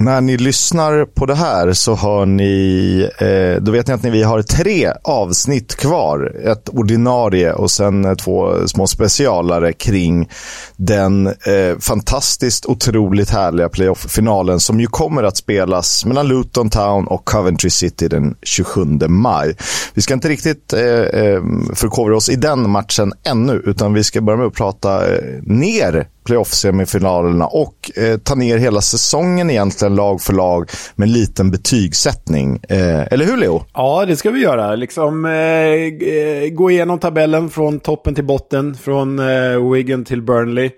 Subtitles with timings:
[0.00, 4.22] När ni lyssnar på det här så hör ni, eh, då vet ni att vi
[4.22, 6.36] har tre avsnitt kvar.
[6.44, 10.28] Ett ordinarie och sen eh, två små specialare kring
[10.76, 17.24] den eh, fantastiskt otroligt härliga playoff-finalen som ju kommer att spelas mellan Luton Town och
[17.24, 19.56] Coventry City den 27 maj.
[19.94, 21.42] Vi ska inte riktigt eh, eh,
[21.74, 26.06] förkovra oss i den matchen ännu, utan vi ska börja med att prata eh, ner
[26.24, 32.60] playoff-semifinalerna och eh, ta ner hela säsongen egentligen lag för lag med en liten betygssättning.
[32.68, 33.64] Eh, eller hur Leo?
[33.74, 34.74] Ja, det ska vi göra.
[34.74, 40.70] Liksom, eh, eh gå igenom tabellen från toppen till botten, från eh, Wigan till Burnley.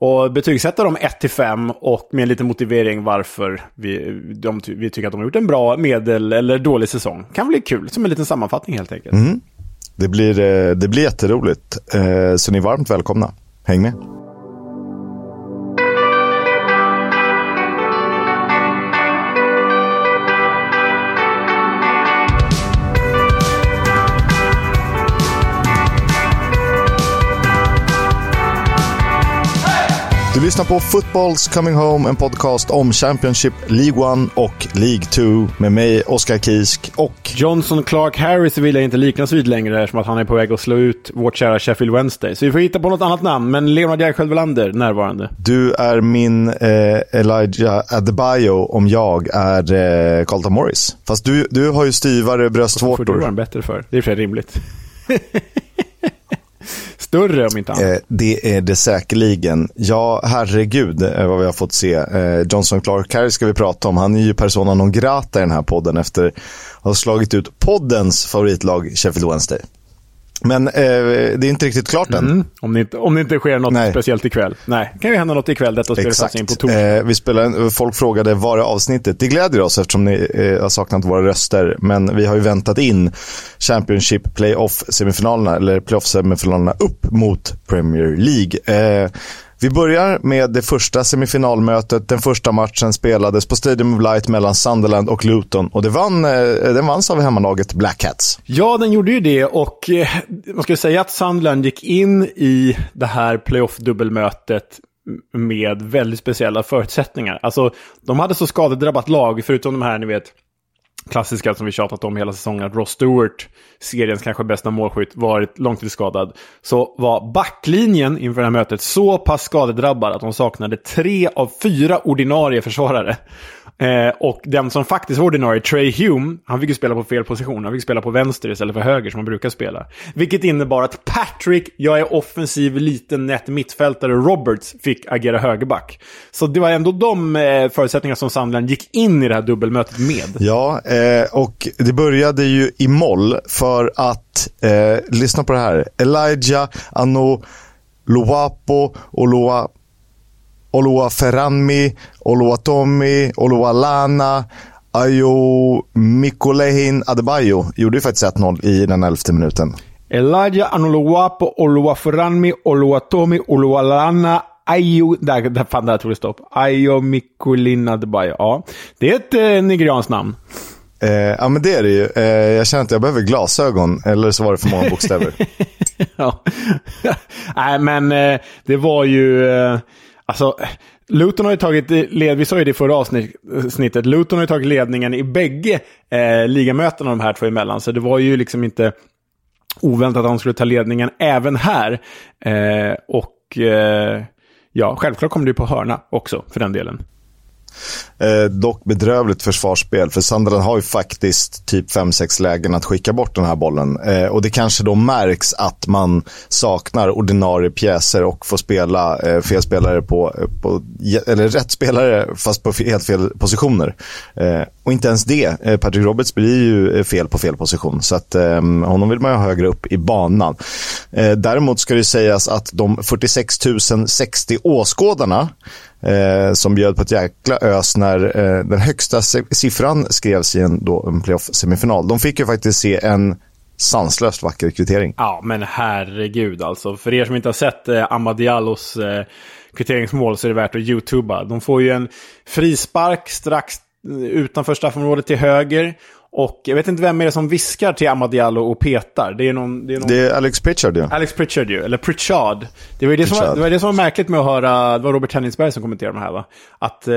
[0.00, 4.90] Och betygsätta dem 1 till 5 och med en liten motivering varför vi, de, vi
[4.90, 7.26] tycker att de har gjort en bra, medel eller dålig säsong.
[7.32, 9.14] Kan bli kul, som en liten sammanfattning helt enkelt.
[9.14, 9.40] Mm.
[9.96, 11.78] Det, blir, eh, det blir jätteroligt,
[12.36, 13.32] så ni är varmt välkomna.
[13.64, 14.17] Häng med.
[30.38, 35.48] Du lyssnar på Footballs Coming Home, en podcast om Championship, League 1 och League 2
[35.58, 37.30] med mig, Oskar Kisk och...
[37.36, 40.52] Johnson Clark Harris vill jag inte liknas vid längre eftersom att han är på väg
[40.52, 42.36] att slå ut vårt kära Sheffield Wednesday.
[42.36, 45.30] Så vi får hitta på något annat namn, men Leonard Järvsköld Welander närvarande.
[45.38, 50.96] Du är min eh, Elijah Adebayo om jag är eh, Carlton Morris.
[51.06, 53.04] Fast du, du har ju styvare bröstvårtor.
[53.04, 53.84] får du vara bättre för.
[53.90, 54.60] Det är för rimligt.
[57.08, 57.84] Större om inte annat.
[57.84, 59.68] Eh, det är det säkerligen.
[59.74, 61.94] Ja, herregud eh, vad vi har fått se.
[61.94, 63.96] Eh, Johnson Clark Harris ska vi prata om.
[63.96, 66.34] Han är ju persona non grata i den här podden efter att
[66.82, 69.60] ha slagit ut poddens favoritlag Sheffield Wednesday.
[70.44, 72.30] Men eh, det är inte riktigt klart än.
[72.30, 72.44] Mm.
[72.60, 73.90] Om, det inte, om det inte sker något Nej.
[73.90, 74.54] speciellt ikväll.
[74.64, 75.74] Nej, det kan ju hända något ikväll.
[75.74, 76.96] Detta spelas alltså in på torsdag.
[76.96, 79.20] Eh, vi spelar, folk frågade var är avsnittet?
[79.20, 81.76] Det gläder oss eftersom ni eh, har saknat våra röster.
[81.78, 83.12] Men vi har ju väntat in
[83.58, 89.08] Championship Playoff-semifinalerna, eller Playoff-semifinalerna upp mot Premier League.
[89.60, 92.08] Vi börjar med det första semifinalmötet.
[92.08, 95.68] Den första matchen spelades på Stadium of Light mellan Sunderland och Luton.
[95.72, 96.30] Och det vann, eh,
[96.74, 98.40] den vanns av hemmalaget Black Hats.
[98.44, 99.44] Ja, den gjorde ju det.
[99.44, 100.08] Och eh,
[100.54, 104.80] man ska säga att Sunderland gick in i det här playoff-dubbelmötet
[105.32, 107.38] med väldigt speciella förutsättningar.
[107.42, 107.70] Alltså,
[108.00, 110.32] de hade så skadedrabbat lag, förutom de här, ni vet,
[111.10, 113.48] klassiska som vi tjatat om hela säsongen, att Ross Stewart,
[113.80, 116.32] seriens kanske bästa målskytt, varit långtidsskadad.
[116.62, 121.50] Så var backlinjen inför det här mötet så pass skadedrabbad att de saknade tre av
[121.62, 123.16] fyra ordinarie försvarare.
[123.80, 127.24] Eh, och den som faktiskt var ordinarie, Trey Hume, han fick ju spela på fel
[127.24, 127.64] position.
[127.64, 129.86] Han fick spela på vänster istället för höger som han brukar spela.
[130.14, 136.00] Vilket innebar att Patrick, jag är offensiv, liten, nätt mittfältare, Roberts fick agera högerback.
[136.30, 139.98] Så det var ändå de eh, förutsättningar som Sandland gick in i det här dubbelmötet
[139.98, 140.36] med.
[140.38, 145.88] Ja, eh, och det började ju i moll för att, eh, lyssna på det här,
[145.98, 147.42] Elijah Ano
[148.06, 149.68] Luapo och Loa
[150.72, 154.44] Oluwaferanmi, Oluwatomi, Oluwalana,
[154.92, 159.74] Ayo Mikolehin Adebayo gjorde ju faktiskt 1-0 i den elfte minuten.
[160.10, 165.16] Elijah Anuluwapo, Oluwaferanmi, Oluwatomi, Oluwalana, Ayo...
[165.20, 166.40] Där, där, fan, där tog det stopp.
[166.50, 168.34] Ayo Mikolin Adebayo.
[168.38, 168.62] Ja,
[168.98, 170.36] det är ett eh, nigerianskt namn.
[171.02, 172.08] Eh, ja, men det är det ju.
[172.16, 175.34] Eh, jag känner att jag behöver glasögon, eller så var det för många bokstäver.
[176.16, 176.42] ja.
[177.56, 179.48] Nej, men eh, det var ju...
[180.28, 180.56] Alltså,
[181.08, 184.46] Luton har ju tagit, led, vi sa ju det i förra avsnittet, Luton har ju
[184.46, 185.80] tagit ledningen i bägge
[186.10, 187.80] eh, ligamötena de här två emellan.
[187.80, 188.92] Så det var ju liksom inte
[189.80, 192.00] oväntat att de skulle ta ledningen även här.
[192.40, 194.22] Eh, och eh,
[194.72, 197.02] ja, självklart kommer det ju på hörna också för den delen.
[198.20, 203.34] Eh, dock bedrövligt försvarsspel, för Sunderland har ju faktiskt typ 5-6 lägen att skicka bort
[203.34, 204.00] den här bollen.
[204.00, 209.40] Eh, och det kanske då märks att man saknar ordinarie pjäser och får spela eh,
[209.40, 210.82] fel spelare på, eh, på,
[211.26, 213.94] eller rätt spelare fast på helt fel positioner.
[214.34, 215.56] Eh, och inte ens det.
[215.62, 219.20] Eh, Patrick Roberts blir ju eh, fel på fel position, så att eh, honom vill
[219.20, 220.56] man ju ha högre upp i banan.
[221.10, 223.58] Eh, däremot ska det sägas att de 46
[224.06, 225.48] 060 åskådarna
[226.00, 230.84] eh, som bjöd på ett jäkla ös när eh, den högsta siffran skrevs i en,
[230.84, 232.08] då, en playoff-semifinal.
[232.08, 233.36] De fick ju faktiskt se en
[233.76, 235.14] sanslöst vacker kvittering.
[235.16, 236.96] Ja, men herregud alltså.
[236.96, 239.24] För er som inte har sett eh, Amadialos eh,
[239.76, 241.44] kvitteringsmål så är det värt att youtuba.
[241.44, 242.08] De får ju en
[242.46, 243.74] frispark strax
[244.08, 245.94] eh, utanför straffområdet till höger.
[246.30, 249.32] Och jag vet inte vem är det som viskar till Amad Diallo och petar.
[249.32, 249.86] Det är någon...
[249.86, 250.08] Det är, någon...
[250.08, 251.02] det är Alex Pritchard ju.
[251.02, 251.08] Ja.
[251.10, 252.66] Alex Pritchard ju, eller Pritchard.
[252.98, 255.04] Det var det, som var, det var det som var märkligt med att höra, det
[255.04, 256.44] var Robert Henningsberg som kommenterade det här va?
[256.78, 257.14] Att eh,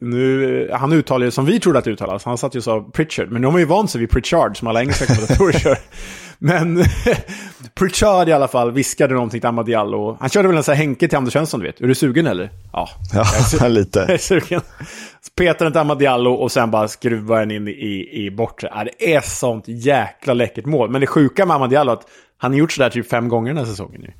[0.00, 2.90] nu, han uttalar ju som vi trodde att det uttalas, han satt ju och sa
[2.92, 3.30] Pritchard.
[3.30, 5.78] Men nu har man ju vant sig vid Pritchard som alla engelska kommentatorer kör.
[6.38, 6.84] Men
[7.74, 10.16] Pritchard i alla fall viskade någonting till Amad Diallo.
[10.20, 11.80] Han körde väl en sån här Henke till Anders Svensson, du vet.
[11.80, 12.50] Är du sugen eller?
[12.72, 12.88] Ja,
[13.60, 13.98] ja lite.
[13.98, 14.60] Jag är sugen.
[15.20, 18.68] Så petar den till Amad Diallo och sen bara skruvar den in i, i bortre.
[18.74, 20.90] Ja, det är sånt jäkla läckert mål.
[20.90, 22.06] Men det sjuka med Amad Diallo är att
[22.38, 24.12] han har gjort sådär typ fem gånger den här säsongen nu.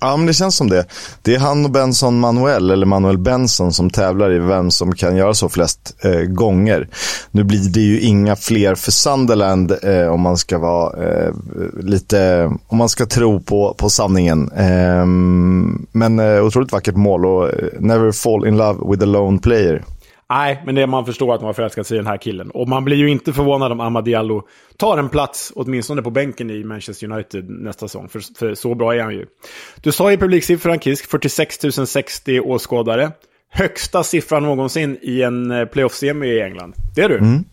[0.00, 0.86] Ja, men det känns som det.
[1.22, 5.16] Det är han och Benson Manuel, eller Manuel Benson, som tävlar i vem som kan
[5.16, 6.88] göra så flest eh, gånger.
[7.30, 11.32] Nu blir det ju inga fler för Sunderland eh, om man ska vara eh,
[11.80, 14.50] lite, om man ska tro på, på sanningen.
[14.56, 19.38] Ehm, men eh, otroligt vackert mål och eh, never fall in love with a lone
[19.38, 19.84] player.
[20.30, 22.50] Nej, men det är man förstår att man har förälskat sig i den här killen.
[22.50, 24.46] Och man blir ju inte förvånad om Amadiallo
[24.76, 28.08] tar en plats, åtminstone på bänken i Manchester United nästa säsong.
[28.08, 29.26] För, för så bra är han ju.
[29.80, 33.12] Du sa ju publiksiffran Kisk, 46 060 åskådare.
[33.50, 36.74] Högsta siffran någonsin i en eh, playoff-semi i England.
[36.94, 37.18] Det är du.
[37.18, 37.44] Mm.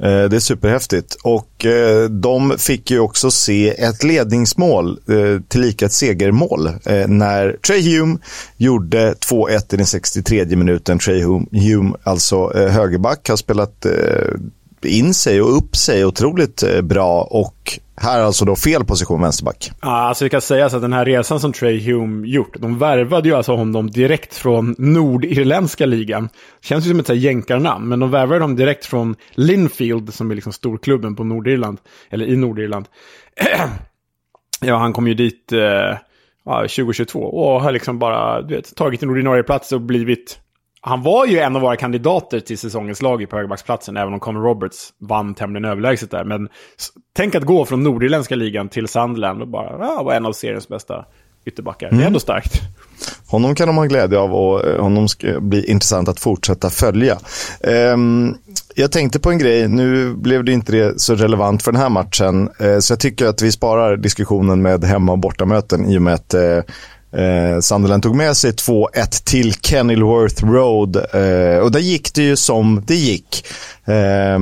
[0.00, 1.16] Eh, det är superhäftigt.
[1.22, 7.52] Och eh, de fick ju också se ett ledningsmål, eh, tillika ett segermål, eh, när
[7.66, 8.18] Trey Hume
[8.56, 10.98] gjorde 2-1 i den 63 minuten.
[10.98, 13.92] Trey Hume, alltså eh, högerback, har spelat eh,
[14.84, 19.70] in sig och upp sig otroligt eh, bra och här alltså då fel position vänsterback.
[19.80, 23.28] Ja, alltså det kan sägas att den här resan som Trey Hume gjort, de värvade
[23.28, 26.28] ju alltså honom direkt från nordirländska ligan.
[26.60, 30.52] Känns ju som ett jänkarnamn, men de värvade honom direkt från Linfield, som är liksom
[30.52, 31.78] storklubben på Nordirland,
[32.10, 32.86] eller i Nordirland.
[34.60, 35.96] ja, han kom ju dit eh,
[36.44, 40.38] 2022 och har liksom bara du vet, tagit en ordinarie plats och blivit
[40.80, 44.20] han var ju en av våra kandidater till säsongens lag i på högerbacksplatsen, även om
[44.20, 46.24] Conor Roberts vann tämligen överlägset där.
[46.24, 46.48] Men
[47.16, 50.68] tänk att gå från nordirländska ligan till Sunderland och bara ja, vara en av seriens
[50.68, 51.04] bästa
[51.46, 51.86] ytterbackar.
[51.86, 51.96] Mm.
[51.96, 52.06] Det är mm.
[52.06, 52.60] ändå starkt.
[53.26, 57.18] Honom kan de ha glädje av och eh, honom ska bli intressant att fortsätta följa.
[57.94, 58.36] Um,
[58.74, 61.88] jag tänkte på en grej, nu blev det inte det så relevant för den här
[61.88, 62.50] matchen.
[62.62, 66.14] Uh, så jag tycker att vi sparar diskussionen med hemma och bortamöten i och med
[66.14, 66.60] att uh,
[67.12, 72.36] Eh, Sunderland tog med sig 2-1 till Kenilworth Road eh, och där gick det ju
[72.36, 73.46] som det gick.
[73.84, 74.38] Eh,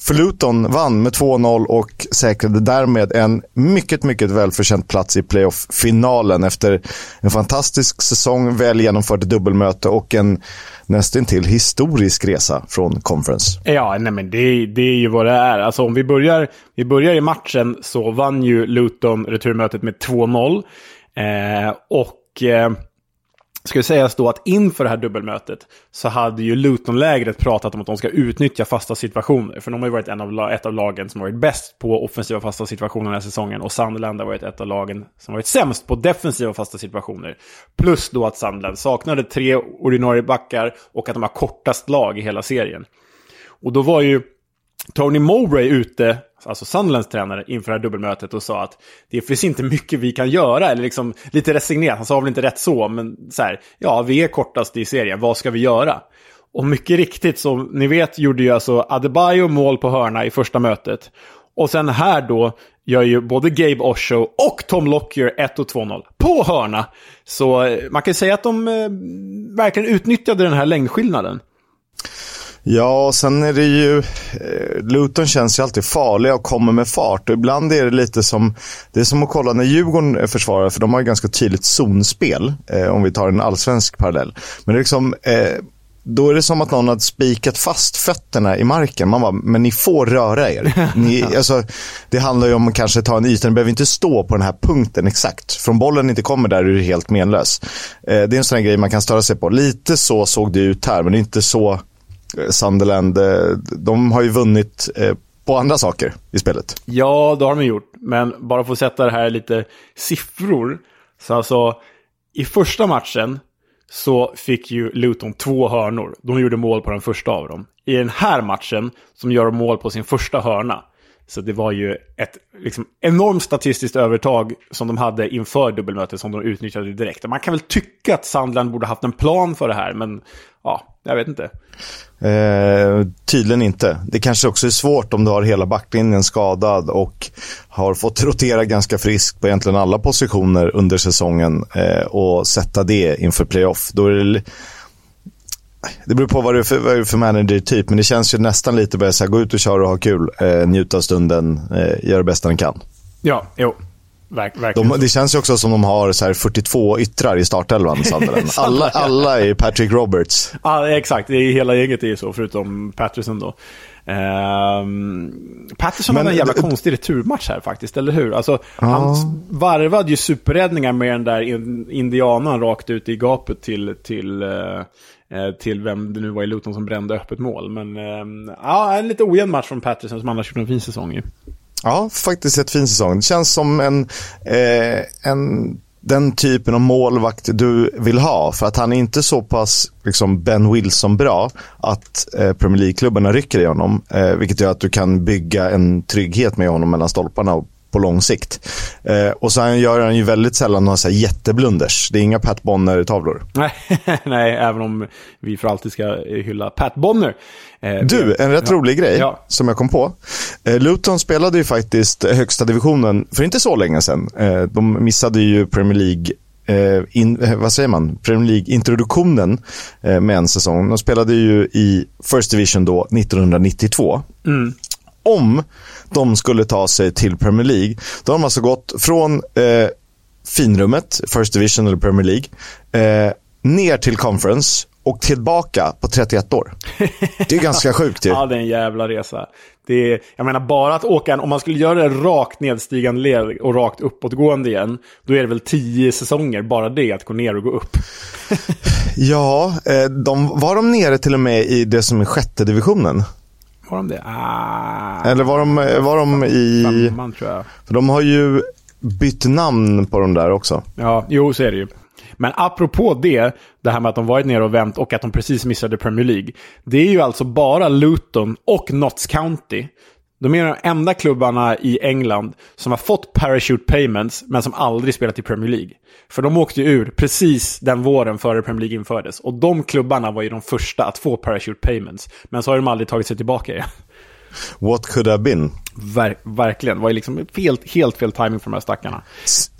[0.00, 6.44] för Luton vann med 2-0 och säkrade därmed en mycket, mycket välförtjänt plats i playoff-finalen
[6.44, 6.80] efter
[7.20, 10.42] en fantastisk säsong, väl genomfört dubbelmöte och en
[10.86, 13.60] nästintill historisk resa från conference.
[13.64, 15.58] Ja, nej men det, det är ju vad det är.
[15.58, 20.62] Alltså om vi börjar, vi börjar i matchen så vann ju Luton returmötet med 2-0.
[21.18, 22.72] Eh, och eh,
[23.64, 27.86] ska sägas då att inför det här dubbelmötet så hade ju Luton-lägret pratat om att
[27.86, 29.60] de ska utnyttja fasta situationer.
[29.60, 32.40] För de har ju varit en av, ett av lagen som varit bäst på offensiva
[32.40, 33.60] fasta situationer den här säsongen.
[33.60, 37.36] Och Sunderland har varit ett av lagen som varit sämst på defensiva fasta situationer.
[37.76, 42.22] Plus då att Sunderland saknade tre ordinarie backar och att de har kortast lag i
[42.22, 42.84] hela serien.
[43.62, 44.22] Och då var ju
[44.94, 46.18] Tony Mowbray ute,
[46.48, 48.78] alltså Sunderlands tränare, inför det här dubbelmötet och sa att
[49.10, 52.42] det finns inte mycket vi kan göra, eller liksom lite resignerat, han sa väl inte
[52.42, 56.00] rätt så, men så här, ja, vi är kortast i serien, vad ska vi göra?
[56.52, 60.58] Och mycket riktigt, som ni vet, gjorde ju alltså Adebayo mål på hörna i första
[60.58, 61.10] mötet.
[61.56, 62.52] Och sen här då
[62.84, 66.86] gör ju både Gabe Osho och Tom Lockyer 1 och 2-0 på hörna.
[67.24, 68.74] Så eh, man kan säga att de eh,
[69.56, 71.40] verkligen utnyttjade den här längdskillnaden.
[72.70, 73.98] Ja, sen är det ju...
[73.98, 77.28] Eh, Luton känns ju alltid farliga och kommer med fart.
[77.28, 78.54] Och ibland är det lite som...
[78.92, 82.52] Det är som att kolla när Djurgården försvarar, för de har ju ganska tydligt zonspel.
[82.66, 84.34] Eh, om vi tar en allsvensk parallell.
[84.64, 85.14] Men det är liksom...
[85.22, 85.64] Eh,
[86.02, 89.08] då är det som att någon har spikat fast fötterna i marken.
[89.08, 90.92] Man bara, men ni får röra er.
[90.96, 91.62] Ni, alltså,
[92.10, 93.48] det handlar ju om att kanske ta en yta.
[93.48, 95.52] Ni behöver inte stå på den här punkten exakt.
[95.52, 97.60] Från bollen inte kommer där är du helt menlös.
[98.08, 99.48] Eh, det är en sån här grej man kan störa sig på.
[99.48, 101.80] Lite så såg det ut här, men det är inte så
[102.36, 106.82] Eh, Sunderland, eh, de har ju vunnit eh, på andra saker i spelet.
[106.84, 107.92] Ja, det har de gjort.
[108.00, 109.64] Men bara för att sätta det här lite
[109.96, 110.78] siffror.
[111.20, 111.76] Så alltså,
[112.34, 113.40] i första matchen
[113.90, 116.14] så fick ju Luton två hörnor.
[116.22, 117.66] De gjorde mål på den första av dem.
[117.84, 120.84] I den här matchen, som gör mål på sin första hörna,
[121.26, 126.32] så det var ju ett liksom, enormt statistiskt övertag som de hade inför dubbelmötet som
[126.32, 127.28] de utnyttjade direkt.
[127.28, 130.20] man kan väl tycka att Sandland borde haft en plan för det här, men
[130.64, 131.50] ja, jag vet inte.
[132.20, 133.96] Eh, tydligen inte.
[134.06, 137.30] Det kanske också är svårt om du har hela backlinjen skadad och
[137.68, 143.20] har fått rotera ganska friskt på egentligen alla positioner under säsongen eh, och sätta det
[143.20, 143.90] inför playoff.
[143.92, 144.42] Då är det
[146.04, 148.38] Det beror på vad du är för, vad är för manager-typ, men det känns ju
[148.38, 151.60] nästan lite bättre att gå ut och köra och ha kul, eh, njuta av stunden,
[151.70, 152.80] eh, göra det bästa den kan.
[153.22, 153.74] Ja, jo.
[154.28, 154.54] Verk.
[154.74, 157.98] De, det känns ju också som de har så här 42 yttrar i startelvan,
[158.56, 160.52] alla, alla är Patrick Roberts.
[160.62, 161.28] Ja, exakt.
[161.28, 163.54] Det är, hela gänget är ju så, förutom Patterson då.
[164.08, 168.34] Um, Patterson hade en jävla det, konstig returmatch här faktiskt, eller hur?
[168.34, 168.86] Alltså, ja.
[168.86, 169.14] Han
[169.48, 171.42] varvade ju superräddningar med den där
[171.90, 174.82] indianan rakt ut i gapet till, till, uh,
[175.60, 177.70] till vem det nu var i Luton som brände öppet mål.
[177.70, 181.12] Men uh, ja, en lite ojämn match från Patterson som annars gjort en fin säsong
[181.12, 181.22] ju.
[181.82, 183.16] Ja, faktiskt ett fin säsong.
[183.16, 184.08] Det känns som en,
[184.44, 188.52] eh, en den typen av målvakt du vill ha.
[188.52, 193.58] För att han är inte så pass liksom Ben Wilson-bra att eh, Premier League-klubbarna rycker
[193.60, 194.02] i honom.
[194.10, 198.22] Eh, vilket gör att du kan bygga en trygghet med honom mellan stolparna på lång
[198.22, 198.68] sikt.
[199.02, 202.08] Eh, och sen gör han ju väldigt sällan några så här jätteblunders.
[202.12, 203.42] Det är inga Pat Bonner-tavlor.
[204.24, 205.06] Nej, även om
[205.40, 207.36] vi för alltid ska hylla Pat Bonner.
[207.80, 208.74] Eh, du, en rätt ja.
[208.74, 209.44] rolig grej ja.
[209.48, 210.12] som jag kom på.
[210.64, 214.28] Eh, Luton spelade ju faktiskt högsta divisionen för inte så länge sedan.
[214.38, 216.26] Eh, de missade ju Premier League
[216.66, 218.16] eh, in, eh, vad säger man?
[218.22, 219.60] Premier League-introduktionen
[220.00, 220.88] med en säsong.
[220.88, 224.22] De spelade ju i First Division då 1992.
[224.46, 224.74] Mm
[225.28, 225.62] om
[226.14, 227.96] de skulle ta sig till Premier League.
[228.24, 229.88] Då har de alltså gått från eh,
[230.48, 236.74] finrummet, First Division eller Premier League, eh, ner till Conference och tillbaka på 31 år.
[237.48, 238.30] Det är ganska sjukt ju.
[238.34, 239.46] ja, det är en jävla resa.
[239.86, 243.20] Det är, jag menar bara att åka en, om man skulle göra det rakt nedstigande
[243.20, 247.34] led och rakt uppåtgående igen, då är det väl tio säsonger bara det att gå
[247.34, 247.96] ner och gå upp.
[249.16, 253.22] ja, eh, de, var de nere till och med i det som är sjätte divisionen?
[253.90, 254.22] Var de det?
[254.26, 257.06] Ah, Eller var de, var de i...
[257.08, 257.64] Femman, tror jag.
[257.86, 258.62] För de har ju
[259.00, 260.82] bytt namn på de där också.
[260.94, 261.86] Ja, jo så är det ju.
[262.36, 265.30] Men apropå det, det här med att de varit nere och vänt och att de
[265.30, 266.50] precis missade Premier League.
[266.84, 269.86] Det är ju alltså bara Luton och Notts County
[270.38, 275.14] de är de enda klubbarna i England som har fått parachute payments men som aldrig
[275.14, 275.90] spelat i Premier League.
[276.30, 279.40] För de åkte ju ur precis den våren före Premier League infördes.
[279.40, 282.28] Och de klubbarna var ju de första att få parachute payments.
[282.44, 283.88] Men så har de aldrig tagit sig tillbaka igen.
[284.78, 285.70] What could have been?
[286.00, 286.96] Ver verkligen.
[286.96, 289.22] Det var ju liksom fel, helt fel timing för de här stackarna.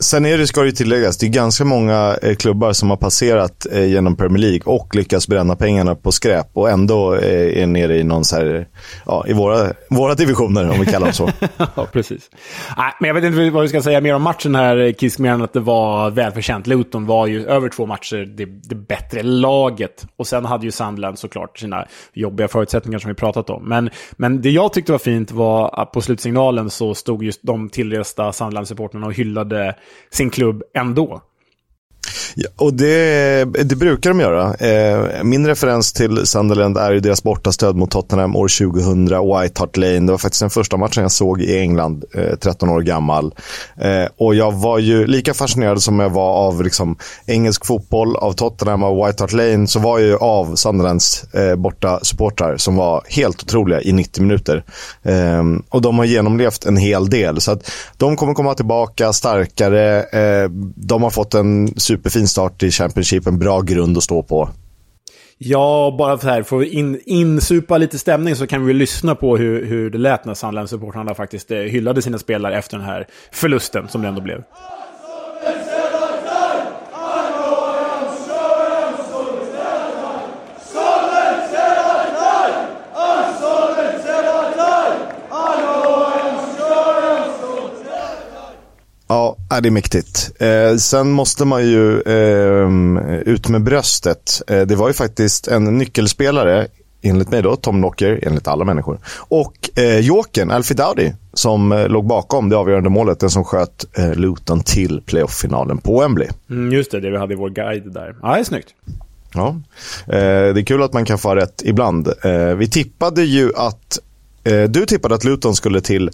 [0.01, 3.67] Sen är det, ska det tilläggas, det är ganska många eh, klubbar som har passerat
[3.73, 7.99] eh, genom Premier League och lyckats bränna pengarna på skräp och ändå eh, är nere
[7.99, 8.69] i någon så här,
[9.07, 11.31] ja, i våra, våra divisioner om vi kallar dem så.
[11.75, 12.31] ja, precis.
[12.77, 15.31] Nej, men jag vet inte vad vi ska säga mer om matchen här, Kisk, mer
[15.31, 16.67] än att det var välförtjänt.
[16.67, 20.07] Luton var ju över två matcher det, det bättre laget.
[20.17, 23.69] Och sen hade ju Sandland såklart sina jobbiga förutsättningar som vi pratat om.
[23.69, 27.69] Men, men det jag tyckte var fint var att på slutsignalen så stod just de
[27.69, 29.75] tillresta Sunderland-supportrarna och hyllade
[30.11, 31.23] sin klubb ändå.
[32.35, 34.55] Ja, och det, det brukar de göra.
[34.55, 39.77] Eh, min referens till Sunderland är ju deras bortastöd mot Tottenham år 2000, White Hart
[39.77, 40.01] Lane.
[40.01, 43.35] Det var faktiskt den första matchen jag såg i England, eh, 13 år gammal.
[43.81, 46.97] Eh, och jag var ju lika fascinerad som jag var av liksom,
[47.27, 51.57] engelsk fotboll, av Tottenham och White Hart Lane, så var jag ju av Sunderlands eh,
[51.57, 54.65] borta supportrar som var helt otroliga i 90 minuter.
[55.03, 57.41] Eh, och de har genomlevt en hel del.
[57.41, 60.03] Så att de kommer komma tillbaka starkare.
[60.03, 64.23] Eh, de har fått en super superfin start i Championship, en bra grund att stå
[64.23, 64.49] på.
[65.39, 69.37] Ja, bara för, här, för att in, insupa lite stämning så kan vi lyssna på
[69.37, 73.89] hur, hur det lät när Sunderland-supportrarna faktiskt eh, hyllade sina spelare efter den här förlusten
[73.89, 74.43] som det ändå blev.
[89.11, 90.31] Ja, det är mäktigt.
[90.41, 92.69] Eh, sen måste man ju eh,
[93.19, 94.43] ut med bröstet.
[94.47, 96.67] Eh, det var ju faktiskt en nyckelspelare,
[97.03, 98.99] enligt mig då, Tom Locker, enligt alla människor.
[99.19, 103.21] Och eh, Jokern, Alfie Dowdy, som eh, låg bakom det avgörande målet.
[103.21, 103.85] Den som sköt
[104.15, 106.29] Luton till playoff-finalen på Wembley.
[106.51, 108.17] Mm, just det, det vi hade i vår guide där.
[108.23, 108.69] Ja, det är snyggt.
[109.35, 109.61] Ja,
[110.07, 112.09] det är kul att man kan få rätt ibland.
[112.57, 113.99] Vi tippade ju att
[114.69, 116.11] du tippade att Luton skulle till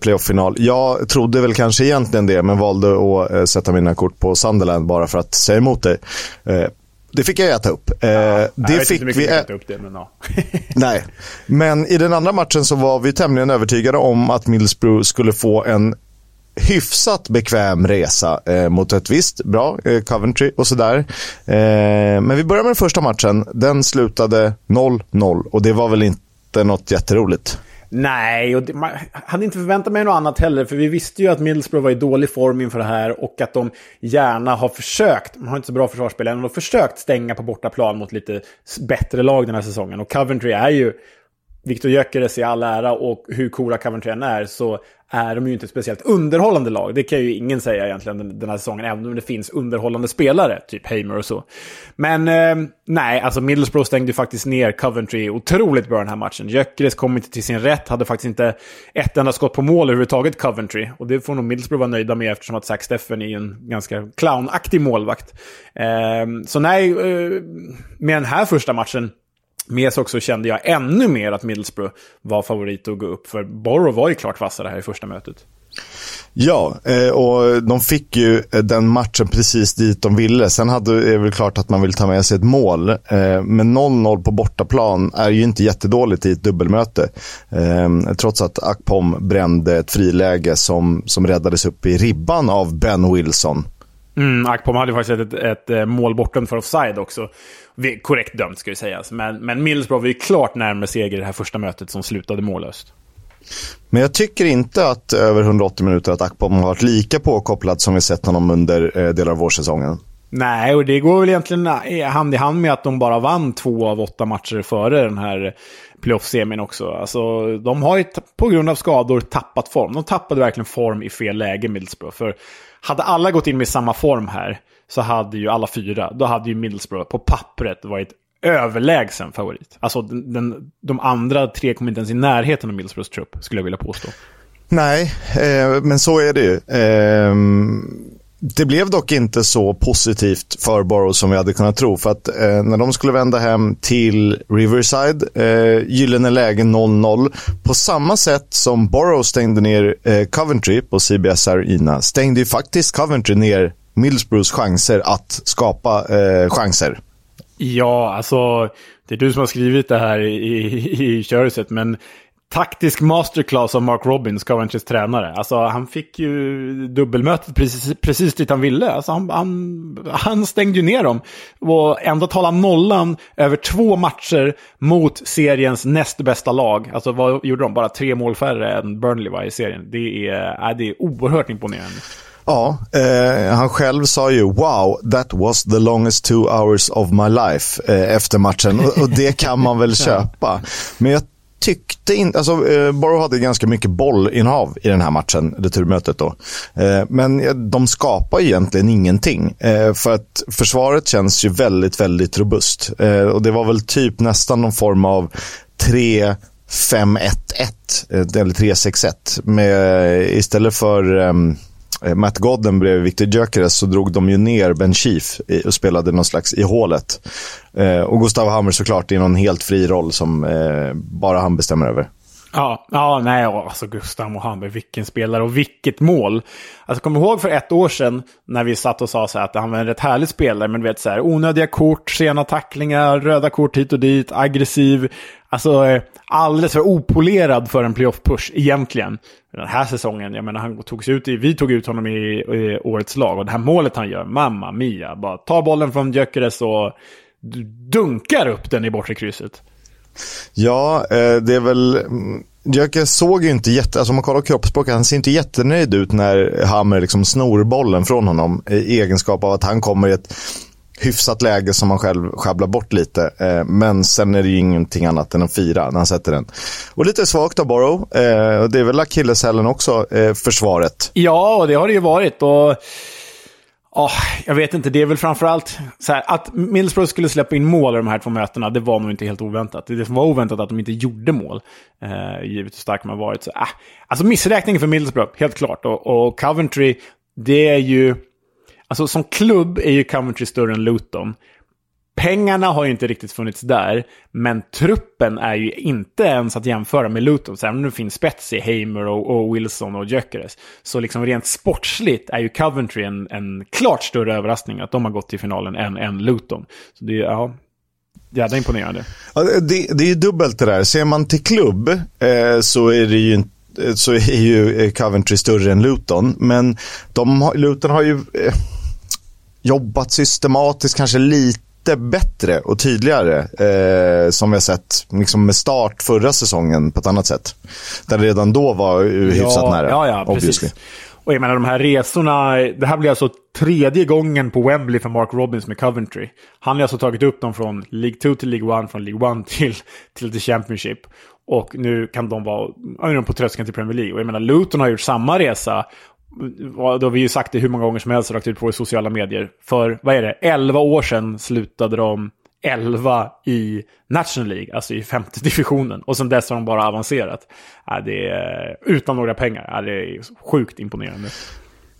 [0.00, 0.54] playoff-final.
[0.58, 4.86] Jag trodde väl kanske egentligen det, men valde att eh, sätta mina kort på Sunderland
[4.86, 5.98] bara för att säga emot dig.
[6.44, 6.64] Eh,
[7.12, 7.90] det fick jag äta upp.
[8.00, 10.10] Eh, ja, det jag fick vi äta upp det, men ja.
[10.76, 11.04] Nej,
[11.46, 15.64] men i den andra matchen så var vi tämligen övertygade om att Middlesbrough skulle få
[15.64, 15.94] en
[16.54, 20.98] hyfsat bekväm resa eh, mot ett visst bra eh, Coventry och sådär.
[21.46, 23.46] Eh, men vi börjar med den första matchen.
[23.54, 27.58] Den slutade 0-0 och det var väl inte något jätteroligt.
[27.94, 30.64] Nej, och det, man hade inte förväntat mig något annat heller.
[30.64, 33.24] För vi visste ju att Middlesbrough var i dålig form inför det här.
[33.24, 33.70] Och att de
[34.00, 37.42] gärna har försökt, man har inte så bra försvarsspel än, de har försökt stänga på
[37.42, 38.40] bortaplan mot lite
[38.80, 40.00] bättre lag den här säsongen.
[40.00, 40.92] Och Coventry är ju
[41.64, 44.78] Victor Gyökeres i all ära och hur coola Coventry än är så
[45.14, 46.94] är de ju inte ett speciellt underhållande lag.
[46.94, 50.60] Det kan ju ingen säga egentligen den här säsongen, även om det finns underhållande spelare,
[50.68, 51.44] typ Hamer och så.
[51.96, 56.48] Men eh, nej, alltså Middlesbrough stängde ju faktiskt ner Coventry otroligt bra den här matchen.
[56.48, 58.54] Gyökeres kom inte till sin rätt, hade faktiskt inte
[58.94, 60.88] ett enda skott på mål överhuvudtaget, Coventry.
[60.98, 64.08] Och det får nog Middlesbrough vara nöjda med eftersom att Zack Steffen är en ganska
[64.16, 65.34] clownaktig målvakt.
[65.74, 67.42] Eh, så nej, eh,
[67.98, 69.10] med den här första matchen
[69.66, 73.26] med också kände jag ännu mer att Middlesbrough var favorit att gå upp.
[73.26, 75.36] För Borough var ju klart vassare här i första mötet.
[76.34, 80.50] Ja, eh, och de fick ju eh, den matchen precis dit de ville.
[80.50, 82.88] Sen hade, är det väl klart att man vill ta med sig ett mål.
[82.88, 87.08] Eh, men 0-0 på bortaplan är ju inte jättedåligt i ett dubbelmöte.
[88.18, 93.64] Trots att Akpom brände ett friläge som, som räddades upp i ribban av Ben Wilson.
[94.16, 97.28] Mm, Akpom hade faktiskt ett, ett mål bortom för offside också.
[98.02, 99.12] Korrekt dömt ska ju sägas.
[99.12, 102.42] Men, men Middlesbrough var ju klart närmare seger i det här första mötet som slutade
[102.42, 102.92] mållöst.
[103.90, 107.94] Men jag tycker inte att över 180 minuter att Akpom har varit lika påkopplad som
[107.94, 109.98] vi sett honom under eh, delar av vårsäsongen.
[110.30, 113.52] Nej, och det går väl egentligen eh, hand i hand med att de bara vann
[113.52, 115.54] två av åtta matcher före den här
[116.00, 116.90] playoff-semin också.
[116.90, 118.04] Alltså, de har ju
[118.36, 119.92] på grund av skador tappat form.
[119.92, 122.16] De tappade verkligen form i fel läge, Middlesbrough.
[122.16, 122.34] För
[122.80, 124.60] hade alla gått in med samma form här
[124.94, 128.08] så hade ju alla fyra, då hade ju Middlesbrough på pappret varit
[128.42, 129.76] överlägsen favorit.
[129.80, 133.58] Alltså den, den, de andra tre kom inte ens i närheten av Middlesbroughs trupp, skulle
[133.58, 134.08] jag vilja påstå.
[134.68, 136.54] Nej, eh, men så är det ju.
[136.54, 137.34] Eh,
[138.38, 141.96] det blev dock inte så positivt för Borough som vi hade kunnat tro.
[141.96, 147.32] För att eh, när de skulle vända hem till Riverside, eh, gyllene läge 0-0.
[147.62, 152.96] På samma sätt som Borough stängde ner eh, Coventry på CBS Arena, stängde ju faktiskt
[152.96, 156.98] Coventry ner Middlesbroughs chanser att skapa eh, chanser.
[157.56, 158.68] Ja, alltså
[159.08, 161.96] det är du som har skrivit det här i, i, i köruset, men
[162.52, 165.32] taktisk masterclass av Mark Robbins, Coventrys tränare.
[165.32, 168.90] Alltså han fick ju dubbelmötet precis, precis dit han ville.
[168.90, 171.20] Alltså, han, han, han stängde ju ner dem.
[171.60, 176.90] Och ändå tala nollan över två matcher mot seriens näst bästa lag.
[176.94, 177.74] Alltså vad gjorde de?
[177.74, 179.90] Bara tre mål färre än Burnley var i serien.
[179.90, 182.00] Det är, äh, det är oerhört imponerande.
[182.44, 187.28] Ja, eh, han själv sa ju “Wow, that was the longest two hours of my
[187.28, 188.80] life” eh, efter matchen.
[188.80, 190.60] Och, och, det kan man väl köpa.
[190.98, 191.22] Men jag
[191.60, 196.34] tyckte inte, alltså eh, Borough hade ganska mycket bollinnehav i den här matchen, returmötet då.
[196.74, 199.54] Eh, men de skapar egentligen ingenting.
[199.58, 202.90] Eh, för att försvaret känns ju väldigt, väldigt robust.
[202.98, 205.32] Eh, och det var väl typ nästan någon form av
[205.80, 206.34] 3
[206.70, 210.38] 5-1-1, eh, eller 3-6-1.
[210.38, 211.56] Istället för um, Eh,
[212.04, 216.12] Eh, Matt Godden bredvid Victor Gyökeres så drog de ju ner Ben Chief och spelade
[216.12, 217.28] någon slags i hålet.
[217.76, 221.86] Eh, och Gustav Hammer såklart i någon helt fri roll som eh, bara han bestämmer
[221.86, 222.08] över.
[222.54, 226.42] Ja, ja nej, alltså Gustav Mohammed, vilken spelare och vilket mål.
[226.86, 229.54] Alltså kom ihåg för ett år sedan när vi satt och sa så här att
[229.54, 233.20] han var en rätt härlig spelare, men du vet så här onödiga kort, sena tacklingar,
[233.20, 235.12] röda kort hit och dit, aggressiv.
[235.48, 236.00] Alltså
[236.32, 239.18] alldeles för opolerad för en playoff-push egentligen.
[239.52, 242.10] Den här säsongen, jag menar han tog sig ut i, vi tog ut honom i,
[242.10, 246.12] i årets lag och det här målet han gör, mamma mia, bara ta bollen från
[246.12, 246.92] Gyökeres och
[247.90, 249.62] dunkar upp den i bortre krysset.
[250.54, 251.96] Ja, eh, det är väl...
[251.96, 255.94] Mm, jag såg ju inte jätte, alltså om man kollar kroppsspråket, han ser inte jättenöjd
[255.94, 260.12] ut när Hammer liksom snor bollen från honom i egenskap av att han kommer i
[260.12, 260.34] ett
[261.00, 263.30] hyfsat läge som han själv sjabblar bort lite.
[263.38, 266.46] Eh, men sen är det ju ingenting annat än att fira när han sätter den.
[266.94, 268.02] Och lite svagt av Borough.
[268.02, 271.10] Eh, det är väl akilleshälen också, eh, försvaret.
[271.12, 272.42] Ja, och det har det ju varit.
[272.42, 272.76] Och
[273.94, 274.12] Oh,
[274.46, 277.94] jag vet inte, det är väl framförallt så här, att Middlesbrough skulle släppa in mål
[277.94, 279.86] i de här två mötena, det var nog inte helt oväntat.
[279.86, 281.60] Det var oväntat att de inte gjorde mål,
[282.02, 283.42] eh, givet hur stark man varit.
[283.42, 283.68] Så, eh.
[284.06, 285.84] alltså missräkning för Middlesbrough, helt klart.
[285.84, 286.94] Och, och, Coventry,
[287.36, 288.14] det är ju...
[288.92, 291.34] Alltså som klubb är ju Coventry större än Luton.
[292.16, 297.08] Pengarna har ju inte riktigt funnits där, men truppen är ju inte ens att jämföra
[297.08, 297.56] med Luton.
[297.56, 301.26] Så även om det finns spets i Hamer och, och, Wilson och Gyökeres, så liksom
[301.26, 305.40] rent sportsligt är ju Coventry en, en klart större överraskning att de har gått till
[305.40, 306.66] finalen än, än Luton.
[306.94, 307.54] Så det är, ja,
[308.30, 309.04] jävla imponerande.
[309.34, 310.84] Ja, det, det är ju dubbelt det där.
[310.84, 313.42] Ser man till klubb eh, så är det ju
[313.94, 316.36] så är ju Coventry större än Luton.
[316.38, 316.76] Men
[317.12, 318.54] de, Luton har ju eh,
[319.62, 323.38] jobbat systematiskt, kanske lite bättre och tydligare.
[323.38, 327.54] Eh, som vi har sett liksom med start förra säsongen på ett annat sätt.
[328.06, 329.90] Där det redan då var hyfsat ja, nära.
[329.90, 330.68] Ja, ja, obviously.
[330.68, 330.74] precis.
[331.24, 335.08] Och jag menar de här resorna, det här blir alltså tredje gången på Wembley för
[335.08, 336.28] Mark Robbins med Coventry.
[336.60, 339.46] Han har alltså tagit upp dem från League 2 till League 1, från League 1
[339.46, 339.74] till,
[340.14, 340.98] till The Championship.
[341.46, 344.12] Och nu kan de vara på tröskeln till Premier League.
[344.12, 345.86] Och jag menar, Luton har gjort samma resa.
[347.00, 348.72] Det har vi ju sagt det hur många gånger som helst och lagt ut på
[348.72, 349.50] sociala medier.
[349.62, 352.30] För, vad är det, 11 år sedan slutade de
[352.62, 356.02] 11 i National League, alltså i femte divisionen.
[356.02, 357.48] Och sen dess har de bara avancerat.
[357.86, 359.68] Ja, det är, utan några pengar.
[359.72, 361.28] Ja, det är sjukt imponerande.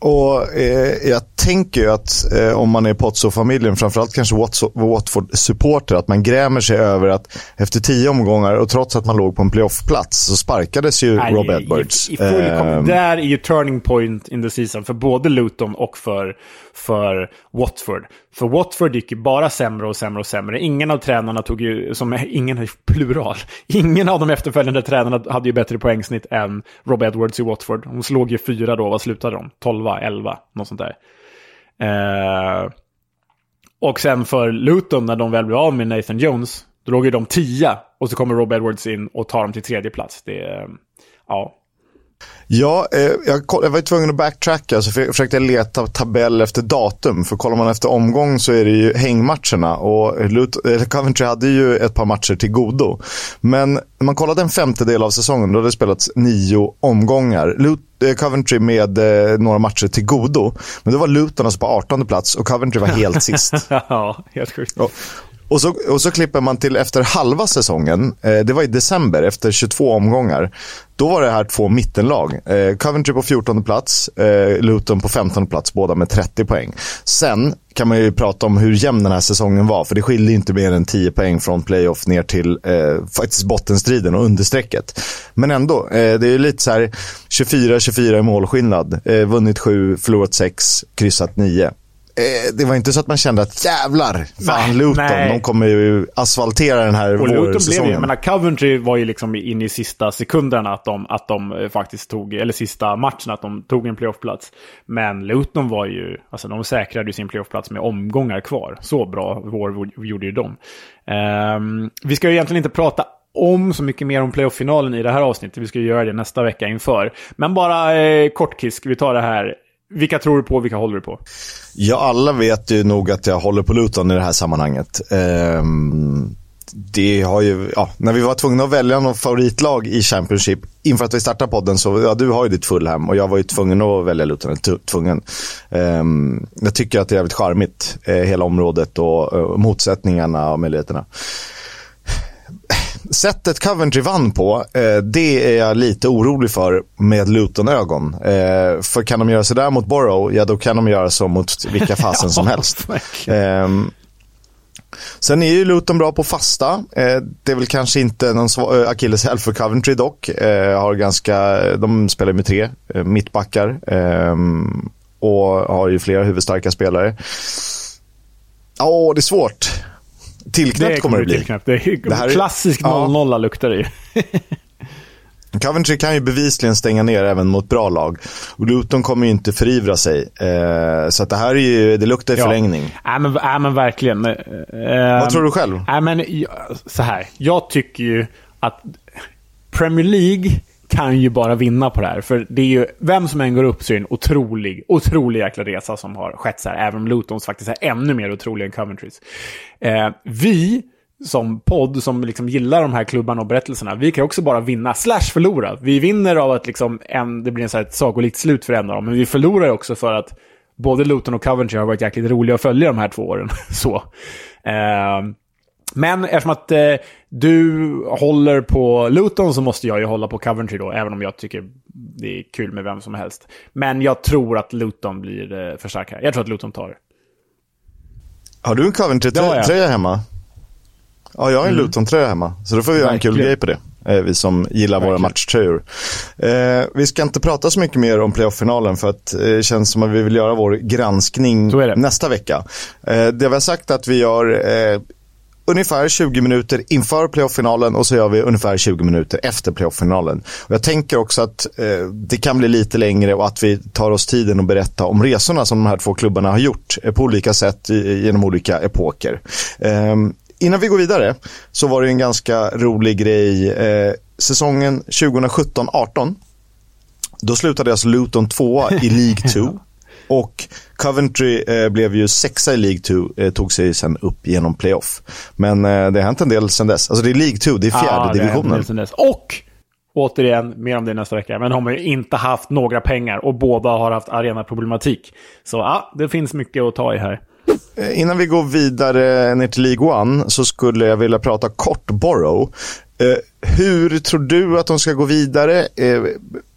[0.02, 4.34] Och eh, Jag tänker ju att eh, om man är Pozzo-familjen, framförallt kanske
[4.74, 9.36] Watford-supporter, att man grämer sig över att efter tio omgångar och trots att man låg
[9.36, 12.10] på en playoff-plats så sparkades ju Nej, Rob Edwards.
[12.10, 15.98] I, i eh, där är ju turning point in the season för både Luton och
[15.98, 16.36] för,
[16.74, 18.06] för Watford.
[18.34, 20.60] För Watford gick ju bara sämre och sämre och sämre.
[20.60, 25.52] Ingen av tränarna tog ju, som ingen plural, ingen av de efterföljande tränarna hade ju
[25.52, 27.84] bättre poängsnitt än Rob Edwards i Watford.
[27.84, 29.50] De slog ju fyra då, vad slutade de?
[29.58, 30.96] 12, 11, något sånt där.
[31.82, 32.70] Eh,
[33.80, 37.10] och sen för Luton, när de väl blev av med Nathan Jones, då låg ju
[37.10, 37.78] de tia.
[37.98, 40.22] Och så kommer Rob Edwards in och tar dem till tredje plats.
[40.22, 40.68] Det, eh,
[41.28, 41.54] ja,
[42.46, 47.24] Ja, eh, jag, jag, var tvungen att backtracka så jag försökte leta tabell efter datum.
[47.24, 50.56] För kollar man efter omgång så är det ju hängmatcherna och Lut
[50.88, 53.00] Coventry hade ju ett par matcher till godo.
[53.40, 57.56] Men när man kollade en femtedel av säsongen, då hade det spelats nio omgångar.
[57.58, 60.54] Lut eh, Coventry med eh, några matcher till godo.
[60.82, 63.54] Men det var Luton alltså på 18 plats och Coventry var helt sist.
[63.68, 64.76] ja, helt sjukt.
[64.76, 64.92] Och,
[65.52, 68.14] och så, och så klipper man till efter halva säsongen.
[68.20, 70.50] Eh, det var i december, efter 22 omgångar.
[70.96, 72.32] Då var det här två mittenlag.
[72.32, 76.72] Eh, Coventry på 14 plats, eh, Luton på 15 plats, båda med 30 poäng.
[77.04, 80.34] Sen kan man ju prata om hur jämn den här säsongen var, för det skiljer
[80.34, 85.00] inte mer än 10 poäng från playoff ner till eh, faktiskt bottenstriden och understrecket.
[85.34, 86.90] Men ändå, eh, det är lite så här
[87.28, 89.00] 24-24 i målskillnad.
[89.04, 91.70] Eh, vunnit 7, förlorat 6, kryssat 9
[92.52, 94.14] det var inte så att man kände att jävlar,
[94.46, 95.32] fan nej, Luton, nej.
[95.32, 99.34] de kommer ju asfaltera den här och Luton blev ju, men Coventry var ju liksom
[99.34, 103.42] in i sista sekunderna att de, att de eh, faktiskt tog, eller sista matchen, att
[103.42, 104.52] de tog en playoffplats.
[104.86, 108.76] Men Luton var ju, alltså de säkrade ju sin playoffplats med omgångar kvar.
[108.80, 110.56] Så bra vår gjorde ju de.
[111.56, 115.12] Um, vi ska ju egentligen inte prata om så mycket mer om playoff-finalen i det
[115.12, 115.58] här avsnittet.
[115.58, 117.12] Vi ska göra det nästa vecka inför.
[117.36, 119.54] Men bara eh, kort Kisk, vi tar det här
[119.94, 121.20] vilka tror du på och vilka håller du på?
[121.74, 125.00] Ja, alla vet ju nog att jag håller på Luton i det här sammanhanget.
[125.10, 126.36] Ehm,
[126.72, 131.04] det har ju, ja, när vi var tvungna att välja något favoritlag i Championship inför
[131.04, 133.42] att vi startade podden så, ja du har ju ditt Fulham och jag var ju
[133.42, 135.22] tvungen att välja Luton, tvungen.
[135.70, 140.60] Ehm, jag tycker att det är jävligt charmigt, eh, hela området och och motsättningarna och
[140.60, 141.04] möjligheterna
[143.12, 148.14] sättet Coventry vann på, eh, det är jag lite orolig för med Luton-ögon.
[148.14, 151.64] Eh, för kan de göra sådär mot Borough, ja då kan de göra så mot
[151.64, 152.88] vilka fasen som helst.
[153.26, 153.68] Eh,
[155.20, 156.84] sen är ju Luton bra på fasta.
[156.92, 158.48] Eh, det är väl kanske inte någon
[158.80, 160.28] eh, akilleshäl för Coventry dock.
[160.28, 162.68] Eh, har ganska, de spelar med tre
[163.04, 167.16] mittbackar ehm, och har ju flera huvudstarka spelare.
[168.78, 169.82] Ja, oh, det är svårt.
[170.52, 171.34] Tillknäppt kommer det bli.
[171.34, 171.66] Tillknäppt.
[171.66, 173.38] Det är det här klassisk 0-0 ja.
[173.38, 173.84] luktar det ju.
[175.60, 178.18] Coventry kan ju bevisligen stänga ner även mot bra lag.
[178.56, 180.28] Och Luton kommer ju inte förivra sig.
[180.40, 182.44] Eh, så det här är ju, det luktar ja.
[182.44, 182.98] förlängning.
[183.04, 184.26] Ja, men, ja, men verkligen.
[184.26, 184.34] Eh,
[185.20, 185.80] Vad tror du själv?
[185.86, 186.24] Ja, men,
[186.86, 187.26] så här.
[187.38, 188.26] Jag tycker ju
[188.60, 188.80] att
[189.70, 190.50] Premier League
[190.92, 192.20] kan ju bara vinna på det här.
[192.20, 195.40] För det är ju, vem som än går upp så är det en otrolig, otrolig
[195.40, 196.88] jäkla resa som har skett så här.
[196.88, 199.20] Även om Lutons faktiskt är ännu mer otrolig än Coventrys.
[199.80, 200.82] Eh, vi
[201.24, 204.94] som podd som liksom gillar de här klubbarna och berättelserna, vi kan också bara vinna,
[204.94, 205.78] slash förlora.
[205.82, 208.72] Vi vinner av att liksom en, det blir en så här ett sagolikt slut för
[208.72, 210.38] en av dem, men vi förlorar också för att
[210.76, 213.48] både Luton och Coventry har varit jäkligt roliga att följa de här två åren.
[213.70, 213.94] så.
[214.64, 215.22] Eh,
[215.94, 216.94] men eftersom att eh,
[217.28, 221.36] du håller på Luton så måste jag ju hålla på Coventry då, även om jag
[221.36, 223.48] tycker det är kul med vem som helst.
[223.72, 225.58] Men jag tror att Luton blir eh,
[225.94, 226.20] här.
[226.22, 226.96] Jag tror att Luton tar det.
[228.62, 230.20] Har du en Coventry-tröja ja, hemma?
[231.34, 231.84] Ja, jag har en mm.
[231.84, 232.54] Luton-tröja hemma.
[232.64, 233.78] Så då får vi göra en kul grej på det.
[234.06, 235.82] Eh, vi som gillar våra matchtröjor.
[236.36, 239.90] Eh, vi ska inte prata så mycket mer om playoff-finalen för att eh, det känns
[239.90, 242.64] som att vi vill göra vår granskning nästa vecka.
[243.06, 245.00] Eh, det vi har sagt att vi gör eh,
[245.64, 250.42] ungefär 20 minuter inför playoff-finalen och så gör vi ungefär 20 minuter efter playoff-finalen.
[250.68, 254.26] Jag tänker också att eh, det kan bli lite längre och att vi tar oss
[254.26, 257.54] tiden att berätta om resorna som de här två klubbarna har gjort eh, på olika
[257.54, 259.40] sätt i, genom olika epoker.
[259.78, 260.16] Eh,
[260.58, 261.34] innan vi går vidare
[261.72, 263.70] så var det en ganska rolig grej.
[263.70, 266.34] Eh, säsongen 2017-18
[267.40, 269.80] då slutade alltså Luton tvåa i League 2.
[270.32, 270.64] Och
[270.96, 275.22] Coventry eh, blev ju sexa i League 2, eh, tog sig sen upp genom playoff.
[275.56, 277.10] Men eh, det har hänt en del sen dess.
[277.10, 278.84] Alltså det är League 2, det är fjärde ja, divisionen.
[278.84, 279.12] Sen dess.
[279.12, 279.54] Och
[280.14, 283.54] återigen, mer om det nästa vecka, men de har ju inte haft några pengar och
[283.54, 285.32] båda har haft arenaproblematik.
[285.64, 287.40] Så ja, det finns mycket att ta i här.
[287.96, 292.06] Eh, innan vi går vidare ner till League 1 så skulle jag vilja prata kort
[292.06, 292.70] Borough.
[293.18, 295.78] Eh, hur tror du att de ska gå vidare?
[295.80, 296.22] Eh,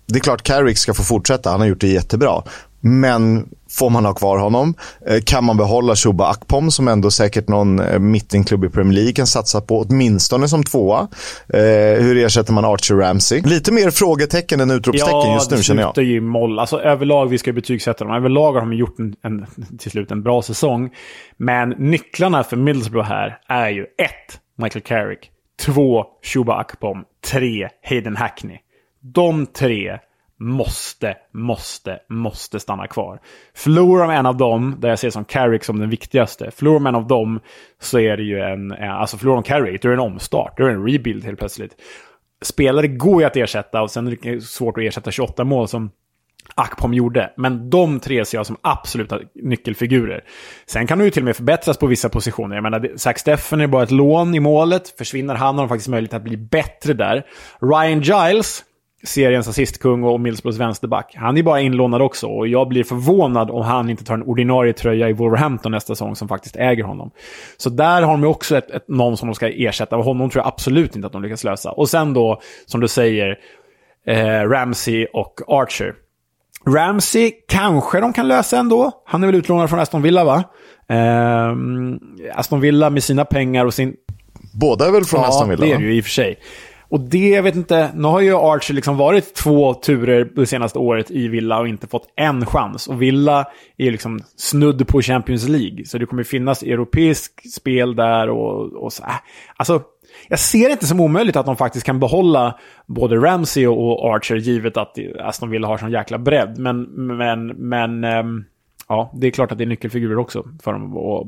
[0.08, 2.44] det är klart Carrick ska få fortsätta, han har gjort det jättebra.
[2.82, 4.74] Men får man ha kvar honom?
[5.08, 9.14] Eh, kan man behålla Shuba Akpom som ändå säkert någon eh, mittenklubb i Premier League
[9.14, 11.08] kan satsa på, åtminstone som tvåa?
[11.50, 11.60] Eh,
[12.04, 13.42] hur ersätter man Archer Ramsey?
[13.42, 15.90] Lite mer frågetecken än utropstecken ja, just nu känner jag.
[15.90, 16.60] Ja, det ju moll.
[16.60, 18.14] Alltså överlag, vi ska betygsätta dem.
[18.14, 19.46] Överlag har de gjort en, en,
[19.78, 20.90] till slut en bra säsong.
[21.38, 25.32] Men nycklarna för Middlesbrough här är ju ett, Michael Carrick.
[25.60, 27.04] Två, Shuba Akpom.
[27.32, 28.58] Tre, Hayden Hackney.
[29.02, 30.00] De tre
[30.40, 33.20] måste, måste, måste stanna kvar.
[33.54, 36.88] Förlorar de en av dem, där jag ser som Carrick som den viktigaste, förlorar de
[36.88, 37.40] en av dem
[37.80, 40.64] så är det ju en, alltså förlorar de Carrick, då är det en omstart, då
[40.64, 41.76] är det en rebuild helt plötsligt.
[42.42, 45.92] Spelare går ju att ersätta och sen är det svårt att ersätta 28 mål som
[46.56, 47.34] Akpom gjorde.
[47.38, 50.24] Men de tre ser jag som absoluta nyckelfigurer.
[50.66, 52.56] Sen kan de ju till och med förbättras på vissa positioner.
[52.56, 54.90] Jag menar, Zack Steffen är bara ett lån i målet.
[54.98, 57.26] Försvinner han har de faktiskt möjlighet att bli bättre där.
[57.62, 58.64] Ryan Giles
[59.06, 61.14] seriens assistkung och Middlesbroughs vänsterback.
[61.16, 64.74] Han är bara inlånad också och jag blir förvånad om han inte tar en ordinarie
[64.74, 67.12] tröja i Wolverhampton nästa säsong som faktiskt äger honom.
[67.58, 70.42] Så där har de också ett, ett, någon som de ska ersätta och honom tror
[70.42, 71.72] jag absolut inte att de lyckas lösa.
[71.72, 73.38] Och sen då, som du säger,
[74.08, 75.94] eh, Ramsey och Archer.
[76.68, 78.92] Ramsey kanske de kan lösa ändå.
[79.06, 80.44] Han är väl utlånad från Aston Villa va?
[80.90, 81.56] Eh,
[82.36, 83.96] Aston Villa med sina pengar och sin...
[84.60, 85.66] Båda är väl från ja, Aston Villa?
[85.66, 86.40] Ja, det är ju i och för sig.
[86.90, 90.80] Och det, jag vet inte, nu har ju Archer liksom varit två turer det senaste
[90.80, 92.88] året i Villa och inte fått en chans.
[92.88, 93.46] Och Villa
[93.78, 95.86] är liksom snudd på Champions League.
[95.86, 99.04] Så det kommer finnas europeisk spel där och, och så.
[99.04, 99.10] Äh.
[99.56, 99.82] Alltså,
[100.28, 104.36] jag ser det inte som omöjligt att de faktiskt kan behålla både Ramsey och Archer,
[104.36, 106.58] givet att Aston Villa har sån jäkla bredd.
[106.58, 106.82] Men,
[107.18, 108.46] men, men ähm,
[108.88, 110.98] ja, det är klart att det är nyckelfigurer också för dem.
[110.98, 111.28] Och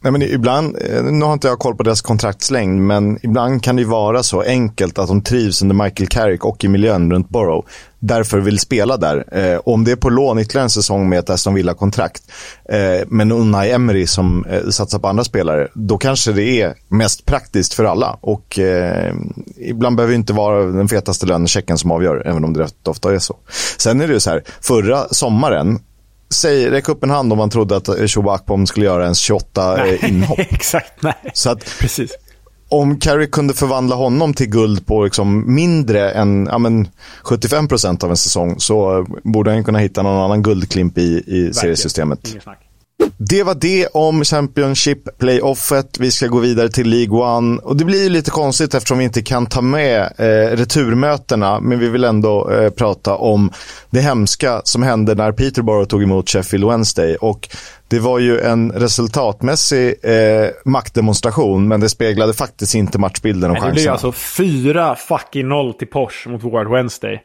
[0.00, 3.76] Nej, men ibland, eh, nu har inte jag koll på deras kontraktslängd, men ibland kan
[3.76, 7.66] det vara så enkelt att de trivs under Michael Carrick och i miljön runt Borough.
[7.98, 9.24] Därför vill spela där.
[9.38, 12.22] Eh, om det är på lån ytterligare en säsong med ett Aston Villa-kontrakt,
[12.68, 17.26] eh, men Unai Emery som eh, satsar på andra spelare, då kanske det är mest
[17.26, 18.18] praktiskt för alla.
[18.20, 19.14] Och eh,
[19.56, 23.14] ibland behöver det inte vara den fetaste lönechecken som avgör, även om det rätt ofta
[23.14, 23.36] är så.
[23.78, 25.78] Sen är det ju så här, förra sommaren
[26.30, 27.88] Säg, räck upp en hand om man trodde att
[28.28, 30.38] Akpom skulle göra ens 28 nej, eh, inhopp.
[30.50, 31.14] Exakt, nej.
[31.34, 32.12] Så att, Precis.
[32.70, 36.88] Om Carey kunde förvandla honom till guld på liksom mindre än ja, men
[37.24, 42.28] 75% av en säsong så borde han kunna hitta någon annan guldklimp i, i seriesystemet.
[42.28, 42.67] Inget snack.
[43.20, 45.98] Det var det om Championship Playoffet.
[46.00, 47.60] Vi ska gå vidare till League One.
[47.62, 51.60] Och det blir lite konstigt eftersom vi inte kan ta med eh, returmötena.
[51.60, 53.50] Men vi vill ändå eh, prata om
[53.90, 57.16] det hemska som hände när Peterborough tog emot Sheffield Wednesday.
[57.16, 57.48] Och
[57.88, 63.74] det var ju en resultatmässig eh, maktdemonstration, men det speglade faktiskt inte matchbilden och chanserna.
[63.74, 67.20] Det blev alltså fyra fucking noll till Porsche mot War Wednesday.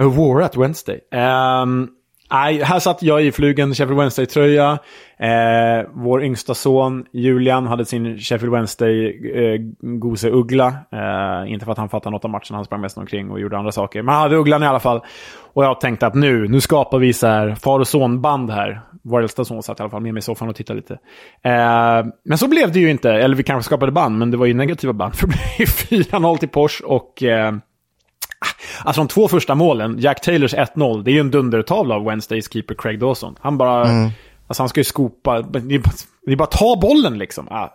[0.00, 1.00] Uh, War at Wednesday.
[1.12, 1.88] Um,
[2.30, 4.78] Nej, här satt jag i flugen Sheffield Wednesday-tröja.
[5.18, 10.74] Eh, vår yngsta son Julian hade sin Sheffield Wednesday-gose-uggla.
[10.92, 13.40] Eh, eh, inte för att han fattade något av matchen, han sprang mest omkring och
[13.40, 14.02] gjorde andra saker.
[14.02, 15.00] Men han hade Ugglan i alla fall.
[15.52, 18.80] Och jag tänkte att nu, nu skapar vi så här far och son-band här.
[19.02, 20.94] Vår äldsta son satt i alla fall med mig i soffan och tittade lite.
[21.42, 23.10] Eh, men så blev det ju inte.
[23.10, 25.14] Eller vi kanske skapade band, men det var ju negativa band.
[25.16, 25.66] För det blev
[26.02, 27.52] 4-0 till Porsche och eh,
[28.84, 32.52] Alltså de två första målen, Jack Taylors 1-0, det är ju en dundertavla av Wednesdays
[32.52, 33.36] keeper Craig Dawson.
[33.40, 33.88] Han bara...
[33.88, 34.10] Mm.
[34.46, 35.42] Alltså han ska ju skopa.
[35.42, 35.92] Det är bara,
[36.26, 37.48] det är bara ta bollen liksom.
[37.50, 37.68] Ah,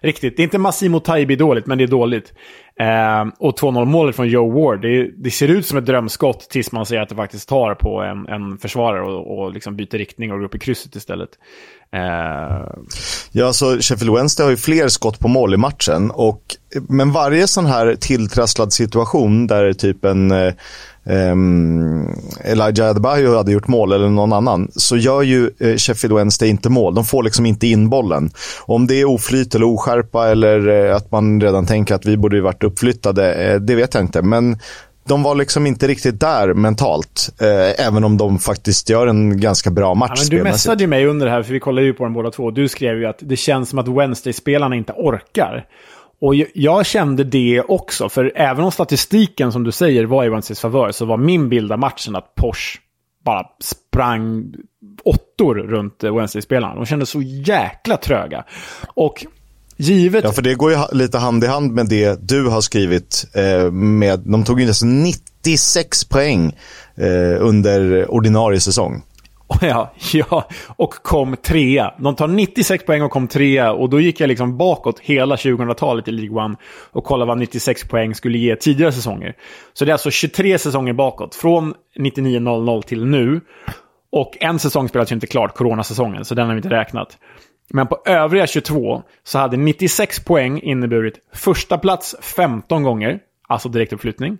[0.00, 0.36] riktigt.
[0.36, 2.32] Det är inte Massimo Taibi dåligt, men det är dåligt.
[2.80, 6.72] Eh, och 2-0 målet från Joe Ward, det, det, ser ut som ett drömskott tills
[6.72, 10.32] man ser att det faktiskt tar på en, en försvarare och, och liksom byter riktning
[10.32, 11.30] och går upp i krysset istället.
[11.96, 12.66] Eh...
[13.32, 16.56] Ja, så Sheffield Wednesday har ju fler skott på mål i matchen och
[16.88, 20.52] men varje sån här tilltrasslad situation där typ en eh,
[21.04, 22.08] um,
[22.44, 26.68] Elijah Adebayo hade gjort mål eller någon annan så gör ju eh, Sheffield Wednesday inte
[26.68, 26.94] mål.
[26.94, 28.30] De får liksom inte in bollen.
[28.60, 32.40] Om det är oflyt eller oskärpa eller eh, att man redan tänker att vi borde
[32.40, 34.22] varit uppflyttade, eh, det vet jag inte.
[34.22, 34.58] Men
[35.10, 37.28] de var liksom inte riktigt där mentalt.
[37.40, 40.86] Eh, även om de faktiskt gör en ganska bra match ja, men Du messade ju
[40.86, 42.50] mig under det här, för vi kollade ju på den båda två.
[42.50, 45.66] Du skrev ju att det känns som att Wednesday-spelarna inte orkar.
[46.20, 50.60] Och jag kände det också, för även om statistiken som du säger var i Wednesdays
[50.60, 52.78] favör, så var min bild av matchen att Porsche
[53.24, 54.54] bara sprang
[55.04, 56.74] åttor runt Wednesday-spelarna.
[56.74, 58.44] De kändes så jäkla tröga.
[58.94, 59.26] Och
[59.80, 60.24] givet...
[60.24, 63.26] Ja, för det går ju lite hand i hand med det du har skrivit.
[63.34, 66.56] Eh, med, de tog ju nästan 96 poäng
[66.96, 69.02] eh, under ordinarie säsong.
[69.60, 71.94] Ja, ja, och kom trea.
[71.98, 73.72] De tar 96 poäng och kom trea.
[73.72, 76.56] Och då gick jag liksom bakåt hela 2000-talet i League One
[76.92, 79.34] och kollade vad 96 poäng skulle ge tidigare säsonger.
[79.72, 81.34] Så det är alltså 23 säsonger bakåt.
[81.34, 83.40] Från 99-00 till nu.
[84.12, 87.18] Och en säsong spelades ju inte klart, coronasäsongen, så den har vi inte räknat.
[87.72, 94.38] Men på övriga 22 så hade 96 poäng inneburit första plats 15 gånger, alltså direktuppflyttning.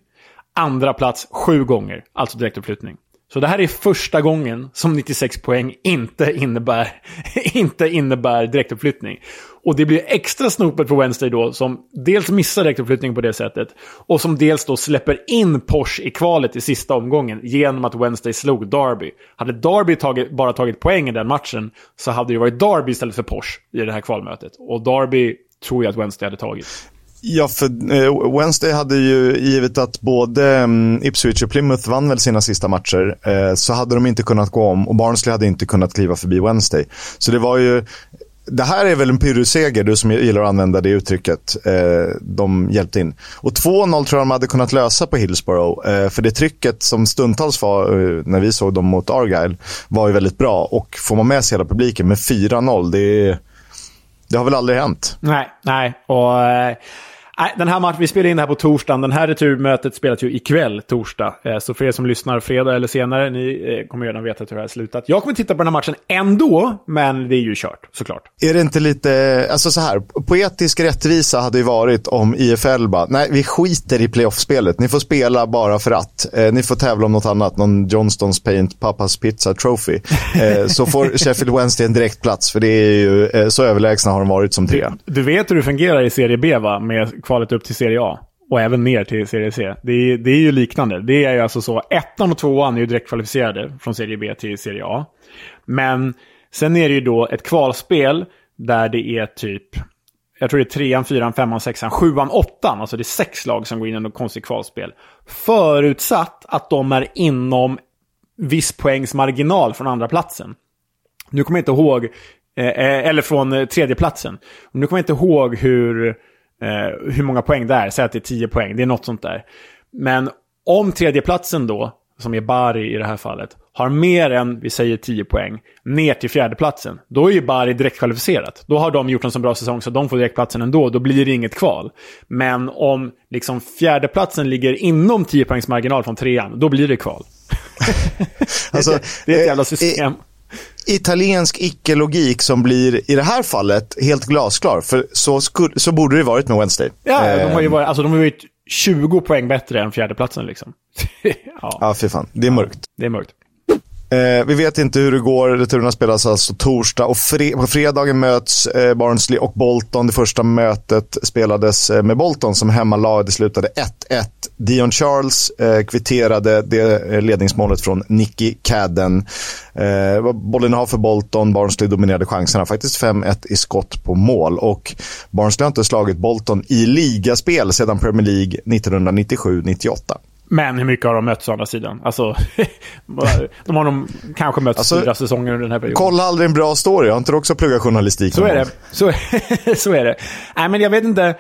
[0.55, 2.97] Andra plats 7 gånger, alltså direktuppflyttning.
[3.33, 6.89] Så det här är första gången som 96 poäng inte innebär,
[7.55, 9.19] inte innebär direktuppflyttning.
[9.65, 13.69] Och det blir extra snopet för Wednesday då, som dels missar direktuppflyttning på det sättet,
[14.07, 18.33] och som dels då släpper in Porsche i kvalet i sista omgången genom att Wednesday
[18.33, 19.11] slog Derby.
[19.37, 23.15] Hade Derby tagit, bara tagit poäng i den matchen så hade det varit Derby istället
[23.15, 24.53] för Porsche i det här kvalmötet.
[24.59, 25.37] Och Derby
[25.69, 26.67] tror jag att Wednesday hade tagit.
[27.23, 32.19] Ja, för eh, Wednesday hade ju, givet att både mm, Ipswich och Plymouth vann väl
[32.19, 35.67] sina sista matcher, eh, så hade de inte kunnat gå om och Barnsley hade inte
[35.67, 36.87] kunnat kliva förbi Wednesday.
[37.19, 37.85] Så det var ju,
[38.47, 41.67] det här är väl en pyrrusseger, du som gillar att använda det uttrycket.
[41.67, 43.15] Eh, de hjälpte in.
[43.37, 45.89] Och 2-0 tror jag de hade kunnat lösa på Hillsborough.
[45.89, 49.57] Eh, för det trycket som stundtals var eh, när vi såg dem mot Argyle
[49.89, 50.65] var ju väldigt bra.
[50.65, 53.39] Och får man med sig hela publiken med 4-0, det,
[54.29, 55.17] det har väl aldrig hänt.
[55.21, 55.95] Nej, nej.
[56.07, 56.43] Och...
[56.43, 56.77] Eh,
[57.41, 59.01] Eh den här matchen, vi spelar in det här på torsdagen.
[59.01, 61.35] Den här returmötet spelas ju ikväll, torsdag.
[61.45, 64.47] Eh, så för er som lyssnar fredag eller senare, ni eh, kommer redan veta hur
[64.47, 65.05] det här har slutat.
[65.07, 68.23] Jag kommer titta på den här matchen ändå, men det är ju kört, såklart.
[68.41, 73.07] Är det inte lite, alltså så här, poetisk rättvisa hade ju varit om IFL bara,
[73.07, 74.81] nej vi skiter i playoff-spelet.
[74.81, 76.35] Ni får spela bara för att.
[76.35, 80.01] Eh, ni får tävla om något annat, någon Johnston's Paint Pappas Pizza Trophy.
[80.41, 84.19] Eh, så får Sheffield Wednesday en direktplats, för det är ju, eh, så överlägsna har
[84.19, 84.87] de varit som tre.
[85.05, 86.81] Du, du vet hur det fungerar i Serie B, va?
[86.81, 88.19] Med kvalet upp till Serie A.
[88.51, 89.75] Och även ner till Serie C.
[89.83, 91.03] Det är, det är ju liknande.
[91.03, 94.35] Det är ju alltså så, ettan och tvåan är ju direkt kvalificerade från Serie B
[94.35, 95.07] till Serie A.
[95.65, 96.15] Men
[96.53, 98.25] sen är det ju då ett kvalspel
[98.57, 99.69] där det är typ,
[100.39, 102.81] jag tror det är trean, fyran, femman, sexan, sjuan, åttan.
[102.81, 104.93] Alltså det är sex lag som går in i något konstigt kvalspel.
[105.27, 107.79] Förutsatt att de är inom
[108.37, 110.55] viss poängs marginal från andra platsen.
[111.31, 112.05] Nu kommer jag inte ihåg,
[112.57, 113.69] eh, eh eller från tredjeplatsen.
[113.69, 114.39] tredje platsen.
[114.73, 116.17] Nu kommer jag inte ihåg hur
[116.61, 117.91] eh, hur många poäng det är.
[117.91, 119.45] Säg att det är 10 poäng, det är något sånt där.
[119.93, 120.31] Men
[120.67, 124.97] om tredjeplatsen då, som är Bari i det här fallet, har mer än, vi säger
[124.97, 128.65] 10 poäng, ner till fjärdeplatsen, då är ju Bari direkt kvalificerat.
[128.67, 131.25] Då har de gjort en så bra säsong så de får direktplatsen ändå, då blir
[131.25, 131.91] det inget kval.
[132.29, 137.25] Men om liksom fjärdeplatsen ligger inom 10 poängs marginal från trean, då blir det kval.
[138.73, 138.91] alltså,
[139.27, 140.13] det, är ett jävla eh, system
[140.87, 144.81] italiensk icke-logik som blir, i det här fallet, helt glasklar.
[144.81, 146.91] För så, skulle, så borde det varit med Wednesday.
[147.05, 150.47] Ja, eh, de har ju varit, alltså, de har varit 20 poäng bättre än fjärdeplatsen
[150.47, 150.73] liksom.
[151.63, 152.29] ja, ja fy fan.
[152.33, 152.79] Det är mörkt.
[152.97, 153.31] Det är mörkt.
[154.13, 155.49] Eh, vi vet inte hur det går.
[155.49, 160.07] Returerna spelas alltså torsdag och fre på fredagen möts eh, Barnsley och Bolton.
[160.07, 163.27] Det första mötet spelades eh, med Bolton som hemmalag.
[163.27, 163.69] Det slutade
[164.09, 164.25] 1-1.
[164.57, 169.27] Dion Charles eh, kvitterade det eh, ledningsmålet från Nicky Cadden.
[169.75, 171.53] Eh, bollen har för Bolton.
[171.53, 172.67] Barnsley dominerade chanserna.
[172.67, 174.59] Faktiskt 5-1 i skott på mål.
[174.59, 174.95] Och
[175.31, 179.97] Barnsley har inte slagit Bolton i ligaspel sedan Premier League 1997-98.
[180.53, 182.01] Men hur mycket har de mötts å andra sidan?
[182.05, 182.35] Alltså,
[183.65, 185.97] de har nog kanske mötts alltså, fyra säsonger under den här perioden.
[185.97, 187.11] Kolla aldrig en bra story.
[187.11, 188.35] Har inte du också pluggat journalistik?
[188.35, 188.67] Så är det.
[188.91, 189.13] Så,
[189.77, 190.17] så är det.
[190.57, 191.35] Nej, men jag vet inte.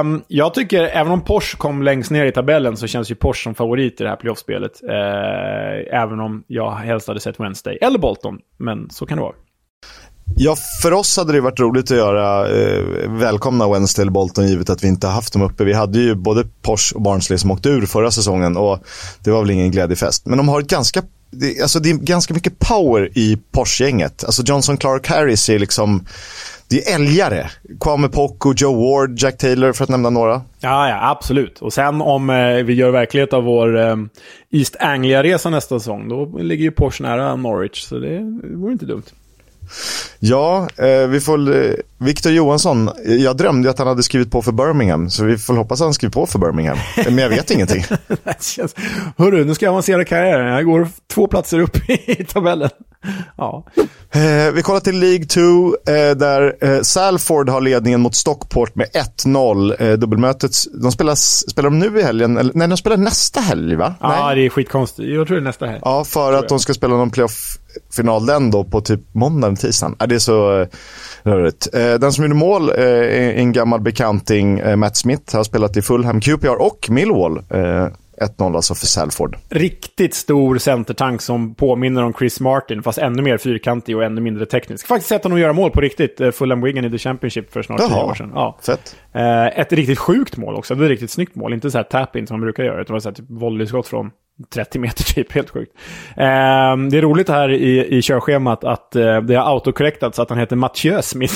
[0.00, 3.42] Um, jag tycker, även om Porsche kom längst ner i tabellen så känns ju Porsche
[3.42, 4.80] som favorit i det här playoffspelet.
[4.84, 8.38] Uh, även om jag helst hade sett Wednesday eller Bolton.
[8.56, 9.34] Men så kan det vara.
[10.36, 14.70] Ja, för oss hade det varit roligt att göra eh, välkomna Wednesday eller Bolton givet
[14.70, 15.64] att vi inte haft dem uppe.
[15.64, 18.78] Vi hade ju både Porsche och Barnsley som åkte ur förra säsongen och
[19.24, 20.26] det var väl ingen glädjefest.
[20.26, 24.24] Men de har ett ganska det, alltså det är ganska mycket power i Porsche-gänget.
[24.24, 26.06] Alltså Johnson Clark Harris är liksom,
[26.68, 27.50] det är älgare.
[27.80, 30.42] Kwame Poko, Joe Ward, Jack Taylor för att nämna några.
[30.60, 31.62] Ja, ja, absolut.
[31.62, 33.96] Och sen om eh, vi gör verklighet av vår eh,
[34.50, 38.86] East Anglia-resa nästa säsong, då ligger ju Porsche nära Norwich, så det, det vore inte
[38.86, 39.04] dumt.
[40.18, 41.54] Ja, eh, vi får...
[41.54, 45.54] Eh, Victor Johansson, jag drömde att han hade skrivit på för Birmingham, så vi får
[45.54, 46.78] hoppas att han skrivit på för Birmingham.
[46.96, 47.84] Men jag vet ingenting.
[49.16, 50.54] Hörru, nu ska jag avancera karriären.
[50.54, 52.70] Jag går två platser upp i tabellen.
[53.36, 53.64] Ja.
[54.10, 58.86] Eh, vi kollar till League 2, eh, där eh, Salford har ledningen mot Stockport med
[59.24, 59.82] 1-0.
[59.82, 61.14] Eh, dubbelmötet, de spelar,
[61.50, 62.36] spelar de nu i helgen?
[62.36, 63.94] Eller, nej, de spelar nästa helg, va?
[64.00, 64.36] Ja, nej.
[64.36, 65.08] det är skitkonstigt.
[65.08, 65.80] Jag tror det är nästa helg.
[65.84, 69.96] Ja, för att de ska spela någon playoff-final den då på typ måndagen, tisdagen.
[69.98, 70.68] Ja, det är så eh,
[71.22, 71.68] rörigt.
[71.74, 75.76] Eh, den som gjorde mål eh, är en gammal bekanting, eh, Matt Smith, har spelat
[75.76, 77.38] i Fulham, QPR och Millwall.
[77.50, 77.88] Eh,
[78.20, 79.36] 1-0 alltså för Salford.
[79.48, 84.46] Riktigt stor centertank som påminner om Chris Martin, fast ännu mer fyrkantig och ännu mindre
[84.46, 84.86] teknisk.
[84.86, 87.80] Faktiskt sett honom göra mål på riktigt, eh, Fulham Wigan i The Championship för snart
[87.80, 88.30] tio år sedan.
[88.34, 88.58] Ja.
[88.66, 88.96] Fett.
[89.12, 90.74] Eh, ett riktigt sjukt mål också.
[90.74, 91.54] Det är ett riktigt snyggt mål.
[91.54, 93.86] Inte så här tap-in som man brukar göra, utan det var så här typ volleyskott
[93.86, 94.10] från
[94.50, 95.32] 30 meter typ.
[95.32, 95.72] Helt sjukt.
[96.16, 96.24] Eh,
[96.90, 100.56] det är roligt här i, i körschemat att eh, det har autocorrectats att han heter
[100.56, 101.34] Mathieu Smith.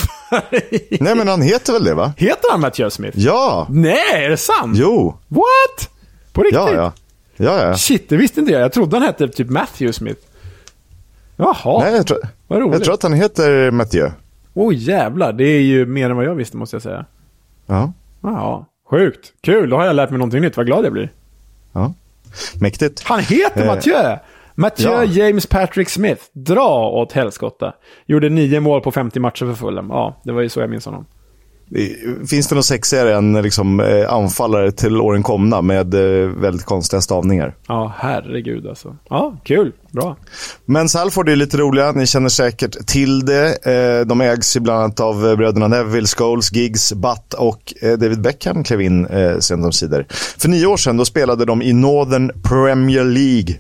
[1.01, 2.13] Nej, men han heter väl det, va?
[2.17, 3.19] Heter han Mathieu Smith?
[3.19, 3.67] Ja!
[3.71, 4.77] Nej, är det sant?
[4.79, 5.15] Jo!
[5.29, 5.91] What?
[6.33, 6.61] På riktigt?
[6.61, 6.93] Ja, ja.
[7.37, 7.75] Ja, ja.
[7.77, 8.63] Shit, det visste inte jag.
[8.63, 10.21] Jag trodde han hette typ Matthew Smith.
[11.37, 12.73] Jaha, Nej, jag tror, vad roligt.
[12.75, 14.11] jag tror att han heter Mathieu.
[14.55, 15.33] Oj, jävlar.
[15.33, 17.05] Det är ju mer än vad jag visste, måste jag säga.
[17.67, 17.93] Ja.
[18.23, 19.33] Ja, sjukt.
[19.41, 20.57] Kul, då har jag lärt mig någonting nytt.
[20.57, 21.13] Vad glad jag blir.
[21.73, 21.95] ja.
[22.61, 23.03] Mäktigt.
[23.05, 24.17] Han heter Eh, Mathieu!
[24.55, 25.05] Mathieu ja.
[25.05, 26.23] James Patrick Smith.
[26.33, 27.73] Dra åt helskotta.
[28.07, 29.91] Gjorde nio mål på 50 matcher för Fulham.
[29.91, 31.07] Ja, det var ju så jag minns honom.
[32.31, 37.01] Finns det något sexigare än liksom, eh, anfallare till åren komna med eh, väldigt konstiga
[37.01, 37.55] stavningar?
[37.67, 38.97] Ja, herregud alltså.
[39.09, 39.73] Ja, kul.
[39.91, 40.17] Bra.
[40.65, 43.67] Men Salford är lite roliga, ni känner säkert till det.
[43.67, 47.99] Eh, de ägs ju bland annat av eh, bröderna Neville, Scholes, Giggs, Butt och eh,
[47.99, 50.07] David Beckham klev in eh, sent omsider.
[50.39, 53.55] För nio år sedan då spelade de i Northern Premier League,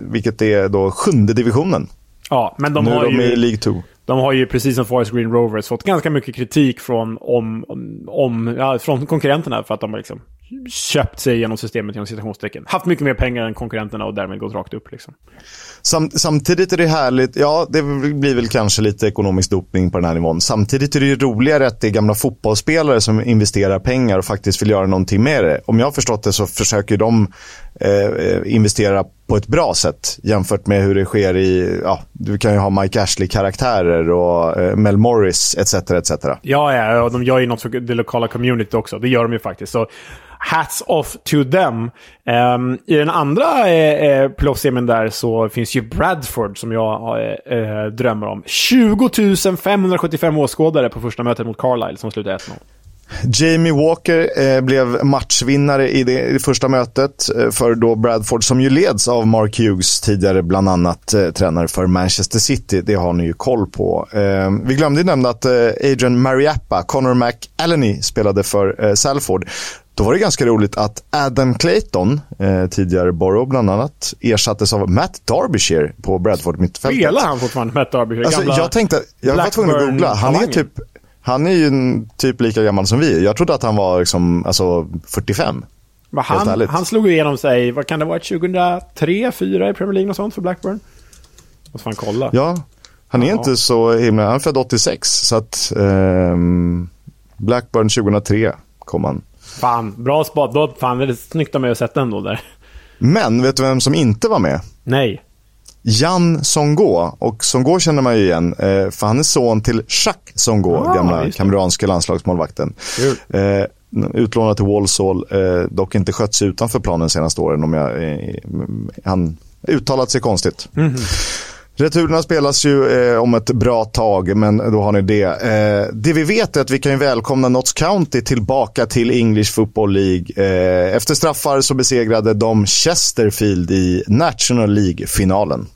[0.00, 1.88] vilket är då sjunde divisionen.
[2.30, 3.22] Ja, men de nu har är de ju...
[3.22, 3.82] i League 2.
[4.08, 7.64] De har ju precis som Forest Green Rovers fått ganska mycket kritik från, om,
[8.06, 10.20] om, ja, från konkurrenterna för att de har liksom
[10.68, 12.64] köpt sig genom systemet genom citationstecken.
[12.66, 14.92] Haft mycket mer pengar än konkurrenterna och därmed gått rakt upp.
[14.92, 15.14] Liksom.
[15.82, 17.82] Sam, samtidigt är det härligt, ja det
[18.14, 20.40] blir väl kanske lite ekonomisk dopning på den här nivån.
[20.40, 24.62] Samtidigt är det ju roligare att det är gamla fotbollsspelare som investerar pengar och faktiskt
[24.62, 25.60] vill göra någonting med det.
[25.66, 27.32] Om jag har förstått det så försöker de
[27.80, 32.38] Eh, eh, investera på ett bra sätt jämfört med hur det sker i, ja, du
[32.38, 35.74] kan ju ha Mike Ashley-karaktärer och eh, Mel Morris etc.
[35.74, 36.10] etc.
[36.42, 38.98] Ja, ja, och de gör ju något för det lokala community också.
[38.98, 39.72] Det gör de ju faktiskt.
[39.72, 39.86] Så
[40.38, 41.90] hats off to them.
[42.54, 47.58] Um, I den andra eh, eh playoff-semin där så finns ju Bradford som jag eh,
[47.58, 48.42] eh drömmer om.
[48.46, 52.52] 20 575 åskådare på första mötet mot Carlisle som slutade 1-0.
[53.32, 58.44] Jamie Walker eh, blev matchvinnare i det, i det första mötet eh, för då Bradford
[58.44, 62.80] som ju leds av Mark Hughes, tidigare bland annat eh, tränare för Manchester City.
[62.80, 64.08] Det har ni ju koll på.
[64.62, 69.48] Vi glömde ju nämna att Adrian Mariappa, Connor McAlleney spelade för Salford.
[69.94, 72.20] Då var det ganska roligt att Adam Clayton,
[72.70, 77.00] tidigare Borough bland annat, ersattes av Matt Derbyshire på Bradford mittfältet.
[77.02, 78.26] Spelar han fortfarande Matt Derbyshire?
[78.26, 80.14] Alltså, jag tänkte, jag var tvungen att googla.
[80.14, 80.68] Han är typ
[81.28, 81.70] han är ju
[82.16, 83.24] typ lika gammal som vi.
[83.24, 85.64] Jag trodde att han var liksom, alltså 45.
[86.10, 88.84] Men han, han slog igenom sig, vad kan det vara, 2003,
[89.30, 90.80] 2004 i Premier League och sånt för Blackburn?
[91.72, 92.30] Måste fan kolla.
[92.32, 92.56] Ja,
[93.08, 93.32] han är Ja.
[93.32, 94.24] inte så himla...
[94.26, 95.72] Han är född 86, så att...
[95.76, 96.88] ehm,
[97.36, 99.22] Blackburn 2003 kom han.
[99.40, 100.54] Fan, bra spat.
[100.54, 102.40] Då, fan, det är snyggt av mig att sätta ändå där.
[102.98, 104.60] Men vet du vem som inte var med?
[104.84, 105.22] Nej.
[105.82, 107.12] Jan Songo.
[107.18, 110.94] Och Songo känner man ju igen, eh, för han är son till Jacques Songo, Ah,
[110.94, 112.74] gamla kameranska landslagsmålvakten.
[112.96, 113.16] Kul.
[113.40, 113.64] Eh,
[114.14, 117.64] utlånad till Walsall, eh, dock inte skött sig utanför planen de senaste åren.
[117.64, 117.90] Om jag,
[119.04, 119.36] han
[119.68, 120.68] uttalat sig konstigt.
[120.72, 120.96] Mhm.
[121.80, 125.22] Returerna spelas ju eh, om ett bra tag, men då har ni det.
[125.22, 129.52] Eh, det vi vet är att vi kan ju välkomna Notts County tillbaka till English
[129.52, 130.26] Football League.
[130.36, 135.66] Eh, efter straffar så besegrade de Chesterfield i National League-finalen.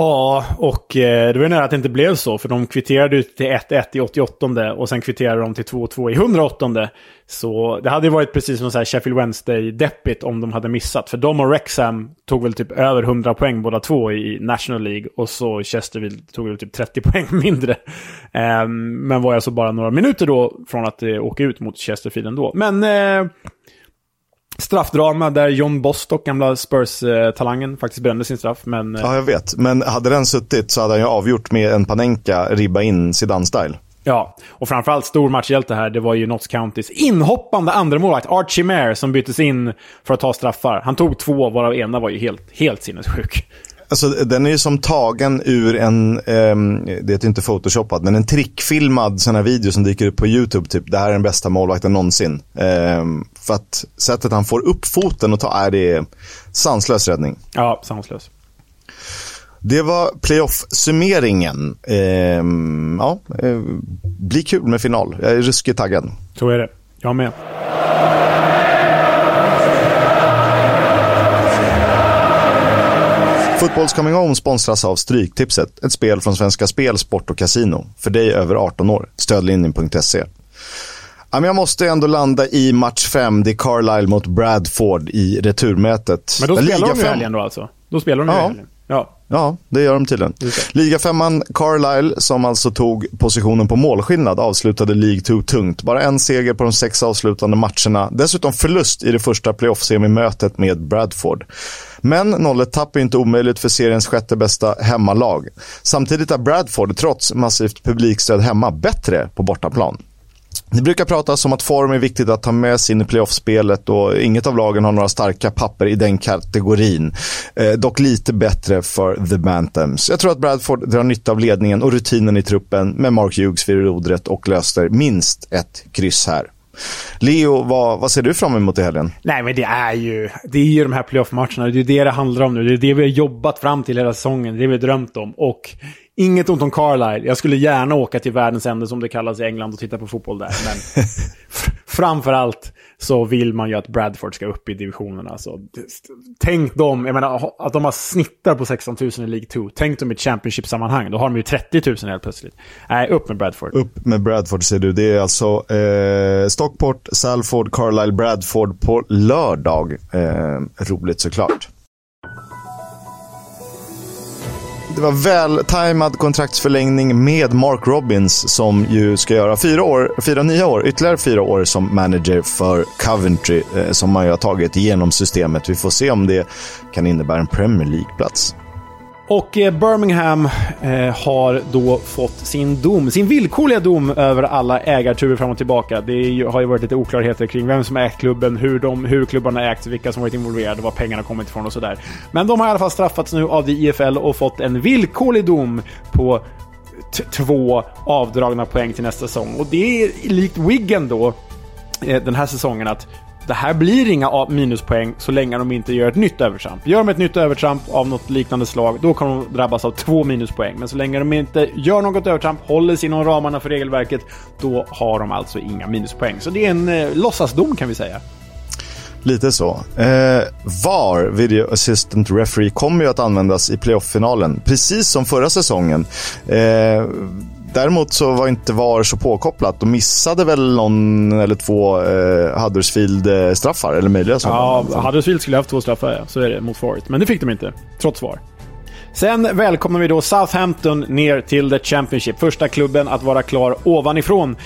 [0.00, 3.16] Ja, och eh, det var ju nära att det inte blev så, för de kvitterade
[3.16, 6.88] ut till 1-1 i 88 och sen kvitterade de till 2-2 i 108
[7.26, 11.10] Så det hade ju varit precis som så här Sheffield Wednesday-deppigt om de hade missat.
[11.10, 15.08] För de och Wrexham tog väl typ över 100 poäng båda två i National League
[15.16, 17.76] och så Chesterfield tog väl typ 30 poäng mindre.
[18.32, 22.28] Ehm, men var alltså bara några minuter då från att eh, åka ut mot Chesterfield
[22.28, 22.52] ändå.
[22.54, 22.84] Men...
[22.84, 23.30] Eh,
[24.60, 28.58] Straffdrama där John Bostock, gamla Spurs-talangen, faktiskt brände sin straff.
[28.64, 29.56] Men, ja, jag vet.
[29.56, 33.74] Men hade den suttit så hade han ju avgjort med en Panenka ribba in Zidane-style.
[34.04, 38.64] Ja, och framförallt stor matchhjälte här, det var ju Notts Countys inhoppande andra målvakt Archie
[38.64, 39.72] Mare, som byttes in
[40.04, 40.80] för att ta straffar.
[40.84, 43.46] Han tog två, varav ena var ju helt, helt sinnessjuk.
[43.90, 46.56] Alltså, den är ju som tagen ur en, eh,
[47.02, 50.68] det är inte photoshoppad, men en trickfilmad sån här video som dyker upp på YouTube.
[50.68, 52.42] Typ, det här är den bästa målvakten någonsin.
[52.54, 53.04] Eh,
[53.40, 56.04] för att sättet han får upp foten och ta, är det
[56.52, 57.38] sanslös räddning.
[57.52, 58.30] Ja, sanslös.
[59.58, 61.76] Det var playoff-summeringen.
[61.82, 62.44] Eh,
[62.98, 63.60] ja, eh,
[64.02, 65.16] blir kul med final.
[65.22, 66.10] Jag är ruskigt taggad.
[66.36, 66.68] Så är det.
[66.98, 67.32] Jag med.
[73.60, 77.86] Fotbolls Coming Home sponsras av Stryktipset, ett spel från Svenska Spel, Sport och Casino.
[77.98, 79.08] För dig över 18 år.
[79.16, 80.24] Stödlinjen.se.
[81.30, 83.44] Jag måste ändå landa i match 5.
[83.44, 86.38] Det är Carlisle mot Bradford i returmötet.
[86.40, 87.68] Men då spelar de ju helgen då alltså?
[87.88, 88.46] Då spelar de ju ja.
[88.46, 88.66] helgen.
[88.90, 89.16] Ja.
[89.32, 90.34] Ja, det gör de tydligen.
[90.72, 95.82] Ligafemman Carlisle, som alltså tog positionen på målskillnad, avslutade League 2 tungt.
[95.82, 98.08] Bara en seger på de sex avslutande matcherna.
[98.12, 101.44] Dessutom förlust i det första playoff-semimötet med Bradford.
[102.00, 105.48] Men 0-1-tapp är inte omöjligt för seriens sjätte bästa hemmalag.
[105.82, 109.98] Samtidigt är Bradford, trots massivt publikstöd hemma, bättre på bortaplan.
[110.72, 113.88] Det brukar pratas om att form är viktigt att ta med sig in i playoffspelet
[113.88, 117.14] och inget av lagen har några starka papper i den kategorin.
[117.56, 120.10] Eh, dock lite bättre för The Bantams.
[120.10, 123.68] Jag tror att Bradford drar nytta av ledningen och rutinen i truppen med Mark Hughes
[123.68, 126.46] vid rodret och löser minst ett kryss här.
[127.18, 129.12] Leo, vad, vad ser du fram emot i helgen?
[129.22, 131.68] Nej, men det är ju, det är ju de här playoff-matcherna.
[131.68, 132.64] Det är det det handlar om nu.
[132.64, 134.54] Det är det vi har jobbat fram till hela säsongen.
[134.54, 135.34] Det är det vi har drömt om.
[135.36, 135.60] Och
[136.20, 137.28] Inget ont om Carlisle.
[137.28, 140.06] Jag skulle gärna åka till världens ände som det kallas i England och titta på
[140.06, 140.48] fotboll där.
[140.48, 141.04] Men
[141.86, 145.38] framförallt så vill man ju att Bradford ska upp i divisionerna.
[145.38, 145.60] Så
[146.40, 149.70] tänk dem, jag menar att de har snittar på 16 000 i League 2.
[149.74, 151.10] Tänk dem i ett Championship-sammanhang.
[151.10, 152.54] Då har de ju 30 000 helt plötsligt.
[152.88, 153.74] Nej, upp med Bradford.
[153.74, 154.92] Upp med Bradford ser du.
[154.92, 159.92] Det är alltså eh, Stockport, Salford, Carlisle, Bradford på lördag.
[160.12, 161.68] Eh, roligt såklart.
[165.00, 170.66] Det var vältajmad kontraktsförlängning med Mark Robbins som ju ska göra fyra, år, fyra nya
[170.66, 175.12] år, ytterligare fyra år som manager för Coventry eh, som man ju har tagit genom
[175.12, 175.68] systemet.
[175.68, 176.48] Vi får se om det
[176.92, 178.54] kan innebära en Premier League-plats.
[179.30, 180.48] Och eh, Birmingham
[180.82, 186.00] eh, har då fått sin dom, sin villkorliga dom över alla ägarturer fram och tillbaka.
[186.00, 189.24] Det ju, har ju varit lite oklarheter kring vem som ägt klubben, hur, de, hur
[189.24, 191.98] klubbarna ägts, vilka som varit involverade, var pengarna kommit ifrån och sådär.
[192.32, 195.82] Men de har i alla fall straffats nu av IFL och fått en villkorlig dom
[196.12, 196.40] på
[197.30, 199.54] två avdragna poäng till nästa säsong.
[199.58, 201.34] Och det är likt Wiggen då,
[202.06, 203.08] eh, den här säsongen, att
[203.50, 206.86] det här blir inga minuspoäng så länge de inte gör ett nytt övertramp.
[206.86, 210.24] Gör de ett nytt övertramp av något liknande slag, då kommer de drabbas av två
[210.24, 210.74] minuspoäng.
[210.78, 214.20] Men så länge de inte gör något övertramp, håller sig inom ramarna för regelverket,
[214.60, 216.36] då har de alltså inga minuspoäng.
[216.40, 218.20] Så det är en eh, låtsasdom kan vi säga.
[219.22, 219.80] Lite så.
[219.96, 220.42] Eh,
[220.84, 226.06] VAR, Video Assistant Referee, kommer ju att användas i playoff-finalen, precis som förra säsongen.
[226.46, 227.04] Eh,
[227.74, 229.80] Däremot så var inte VAR så påkopplat.
[229.80, 234.58] De missade väl någon eller två eh, Huddersfield-straffar, eller möjliga sådana.
[234.92, 236.26] Ja, Huddersfield skulle haft två straffar, ja.
[236.26, 237.08] så är det, mot Forest.
[237.08, 238.40] Men det fick de inte, trots VAR.
[239.12, 242.38] Sen välkomnar vi då Southampton ner till The Championship.
[242.38, 244.56] Första klubben att vara klar ovanifrån.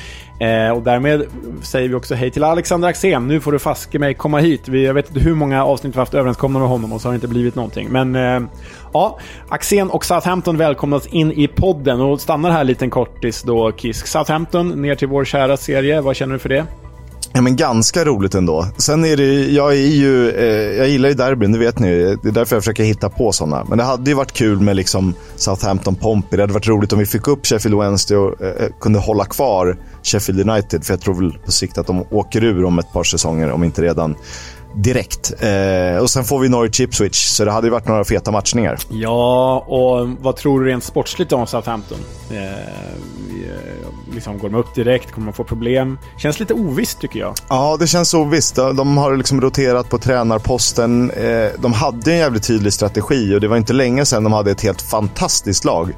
[0.41, 1.27] Eh, och därmed
[1.63, 3.29] säger vi också hej till Alexander Axén.
[3.29, 4.69] Nu får du faske mig komma hit.
[4.69, 7.13] Vi, jag vet inte hur många avsnitt vi haft överenskomna med honom och så har
[7.13, 7.89] det inte blivit någonting.
[7.91, 8.41] Men eh,
[8.93, 9.19] ja,
[9.49, 14.07] Axén och Southampton välkomnas in i podden och stannar här liten kortis då Kisk.
[14.07, 16.01] Southampton ner till vår kära serie.
[16.01, 16.67] Vad känner du för det?
[17.37, 18.67] Ja, men ganska roligt ändå.
[18.77, 22.29] Sen är det, jag är ju, eh, jag gillar ju derbyn, det vet ni Det
[22.29, 23.65] är därför jag försöker hitta på sådana.
[23.69, 26.37] Men det hade ju varit kul med liksom Southampton Pompey.
[26.37, 29.25] Det hade varit roligt om vi fick upp Sheffield Wednesday och eh, eh, kunde hålla
[29.25, 30.85] kvar Sheffield United.
[30.85, 33.65] För jag tror väl på sikt att de åker ur om ett par säsonger, om
[33.65, 34.17] inte redan
[34.75, 35.33] direkt.
[35.41, 38.79] Eh, och sen får vi Norwich Ipswich, så det hade ju varit några feta matchningar.
[38.89, 41.99] Ja, och vad tror du rent sportsligt om Southampton?
[42.31, 42.39] Eh,
[44.15, 45.13] liksom, går de upp direkt?
[45.13, 45.99] Kommer de få problem?
[46.19, 47.35] Känns lite ovisst tycker jag.
[47.49, 48.55] Ja, det känns ovisst.
[48.55, 51.11] De har liksom roterat på tränarposten.
[51.11, 54.51] Eh, de hade en jävligt tydlig strategi och det var inte länge sedan de hade
[54.51, 55.91] ett helt fantastiskt lag.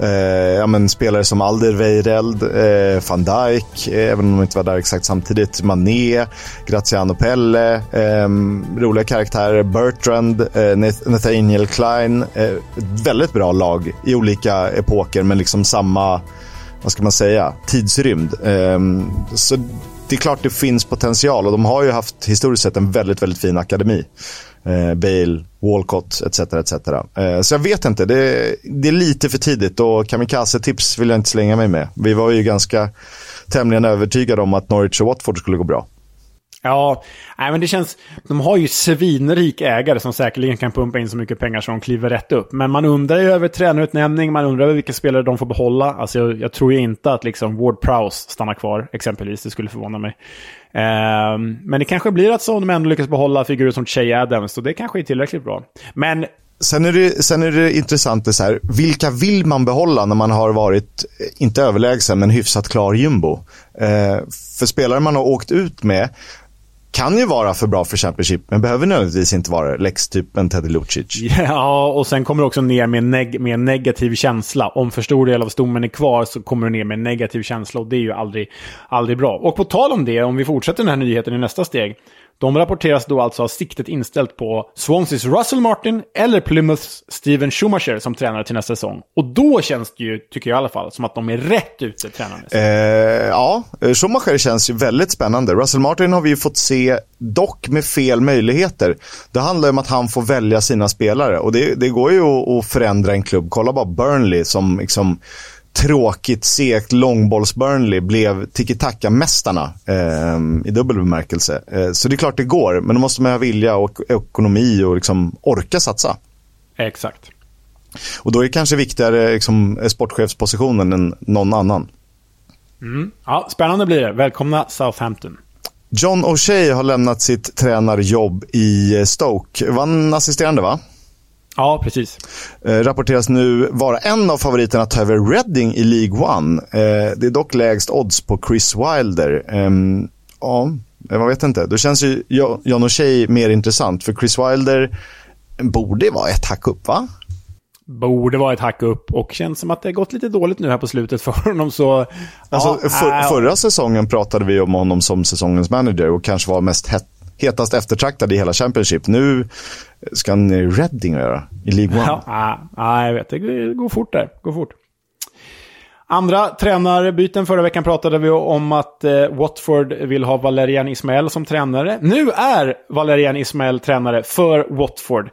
[0.00, 4.76] Eh, ja, men spelare som Alderweireld, eh, van Dijk, även om de inte var där
[4.76, 5.62] exakt samtidigt.
[5.62, 6.26] Mané,
[6.66, 7.82] Graziano Pelle,
[8.24, 9.62] Ehm, roliga karaktärer.
[9.62, 12.22] Bertrand, eh, Nathaniel Klein.
[12.22, 12.60] ett
[13.04, 16.20] väldigt bra lag i olika epoker, men liksom samma
[16.82, 18.34] vad ska man säga, tidsrymd.
[18.44, 19.56] Ehm, så
[20.08, 23.22] det är klart det finns potential och de har ju haft historiskt sett en väldigt,
[23.22, 24.04] väldigt fin akademi.
[24.64, 26.40] Eh, Bale, Walcott etc.
[26.40, 26.72] etc.
[27.16, 31.18] Eh, så jag vet inte, det, det är lite för tidigt och kamikaze-tips vill jag
[31.18, 31.88] inte slänga mig med.
[31.94, 32.88] Vi var ju ganska
[33.50, 35.86] tämligen övertygade om att Norwich och Watford skulle gå bra.
[36.66, 37.02] Ja,
[37.38, 37.96] nej, men det känns...
[38.28, 41.80] De har ju svinrik ägare som säkerligen kan pumpa in så mycket pengar som de
[41.80, 42.52] kliver rätt upp.
[42.52, 45.94] Men man undrar ju över tränarutnämning, man undrar över vilka spelare de får behålla.
[45.94, 49.42] Alltså, jag, jag tror ju inte att liksom Ward Prowse stannar kvar, exempelvis.
[49.42, 50.16] Det skulle förvåna mig.
[50.74, 54.58] Um, men det kanske blir att så de ändå lyckas behålla figurer som Che Adams,
[54.58, 55.62] och det kanske är tillräckligt bra.
[55.94, 56.26] Men
[56.60, 60.14] Sen är, det, sen är det intressant, det så här, vilka vill man behålla när
[60.14, 63.44] man har varit, eh, inte överlägsen, men hyfsat klar jumbo?
[63.80, 64.18] Eh,
[64.58, 66.08] för spelare man har åkt ut med,
[66.96, 71.22] kan ju vara för bra för Championship, men behöver nödvändigtvis inte vara Lex-typen Teddy Lucic.
[71.38, 74.68] Ja, och sen kommer du också ner med, neg med en negativ känsla.
[74.68, 77.42] Om för stor del av stommen är kvar så kommer du ner med en negativ
[77.42, 78.48] känsla och det är ju aldrig,
[78.88, 79.36] aldrig bra.
[79.36, 81.96] Och på tal om det, om vi fortsätter den här nyheten i nästa steg,
[82.38, 87.98] de rapporteras då alltså ha siktet inställt på Swanseas Russell Martin eller Plymouths Steven Schumacher
[87.98, 89.02] som tränare till nästa säsong.
[89.16, 91.82] Och då känns det ju, tycker jag i alla fall, som att de är rätt
[91.82, 92.54] ute tränarmässigt.
[92.54, 92.60] Eh,
[93.28, 95.54] ja, Schumacher känns ju väldigt spännande.
[95.54, 98.96] Russell Martin har vi ju fått se, dock med fel möjligheter.
[99.32, 102.48] Det handlar om att han får välja sina spelare och det, det går ju att,
[102.48, 103.46] att förändra en klubb.
[103.50, 105.18] Kolla bara Burnley som liksom
[105.76, 111.62] tråkigt, segt långbolls-Burnley blev tiki-taka-mästarna eh, i dubbel bemärkelse.
[111.72, 114.82] Eh, så det är klart det går, men då måste man ha vilja och ekonomi
[114.82, 116.16] och liksom orka satsa.
[116.76, 117.30] Exakt.
[118.18, 121.88] Och då är det kanske viktigare liksom, sportchefspositionen än någon annan.
[122.82, 123.10] Mm.
[123.26, 124.12] Ja, spännande blir det.
[124.12, 125.36] Välkomna Southampton.
[125.90, 129.70] John O'Shea har lämnat sitt tränarjobb i Stoke.
[129.70, 130.80] Var han assisterande, va?
[131.56, 132.18] Ja, precis.
[132.64, 136.62] Eh, rapporteras nu vara en av favoriterna att ta över Reading i League One.
[136.62, 139.44] Eh, det är dock lägst odds på Chris Wilder.
[139.48, 139.70] Eh,
[140.40, 140.70] ja,
[141.10, 141.66] man vet inte.
[141.66, 144.98] Då känns ju John O'Shea mer intressant, för Chris Wilder
[145.58, 147.08] borde vara ett hack upp, va?
[147.86, 150.70] Borde vara ett hack upp och känns som att det har gått lite dåligt nu
[150.70, 151.70] här på slutet för honom.
[151.70, 152.06] Så,
[152.48, 156.50] alltså, ja, för, äh, förra säsongen pratade vi om honom som säsongens manager och kanske
[156.50, 159.06] var mest hett hetast eftertraktad i hela Championship.
[159.06, 159.48] Nu
[160.12, 162.22] ska han i Reading göra i League One.
[162.26, 163.28] Ja, ja, jag vet.
[163.28, 163.38] Det
[163.74, 164.28] går fort där.
[164.42, 164.72] Går fort.
[166.08, 167.46] Andra tränarbyten.
[167.46, 171.98] Förra veckan pratade vi om att eh, Watford vill ha Valerian Ismael som tränare.
[172.00, 175.30] Nu är Valerian Ismael tränare för Watford.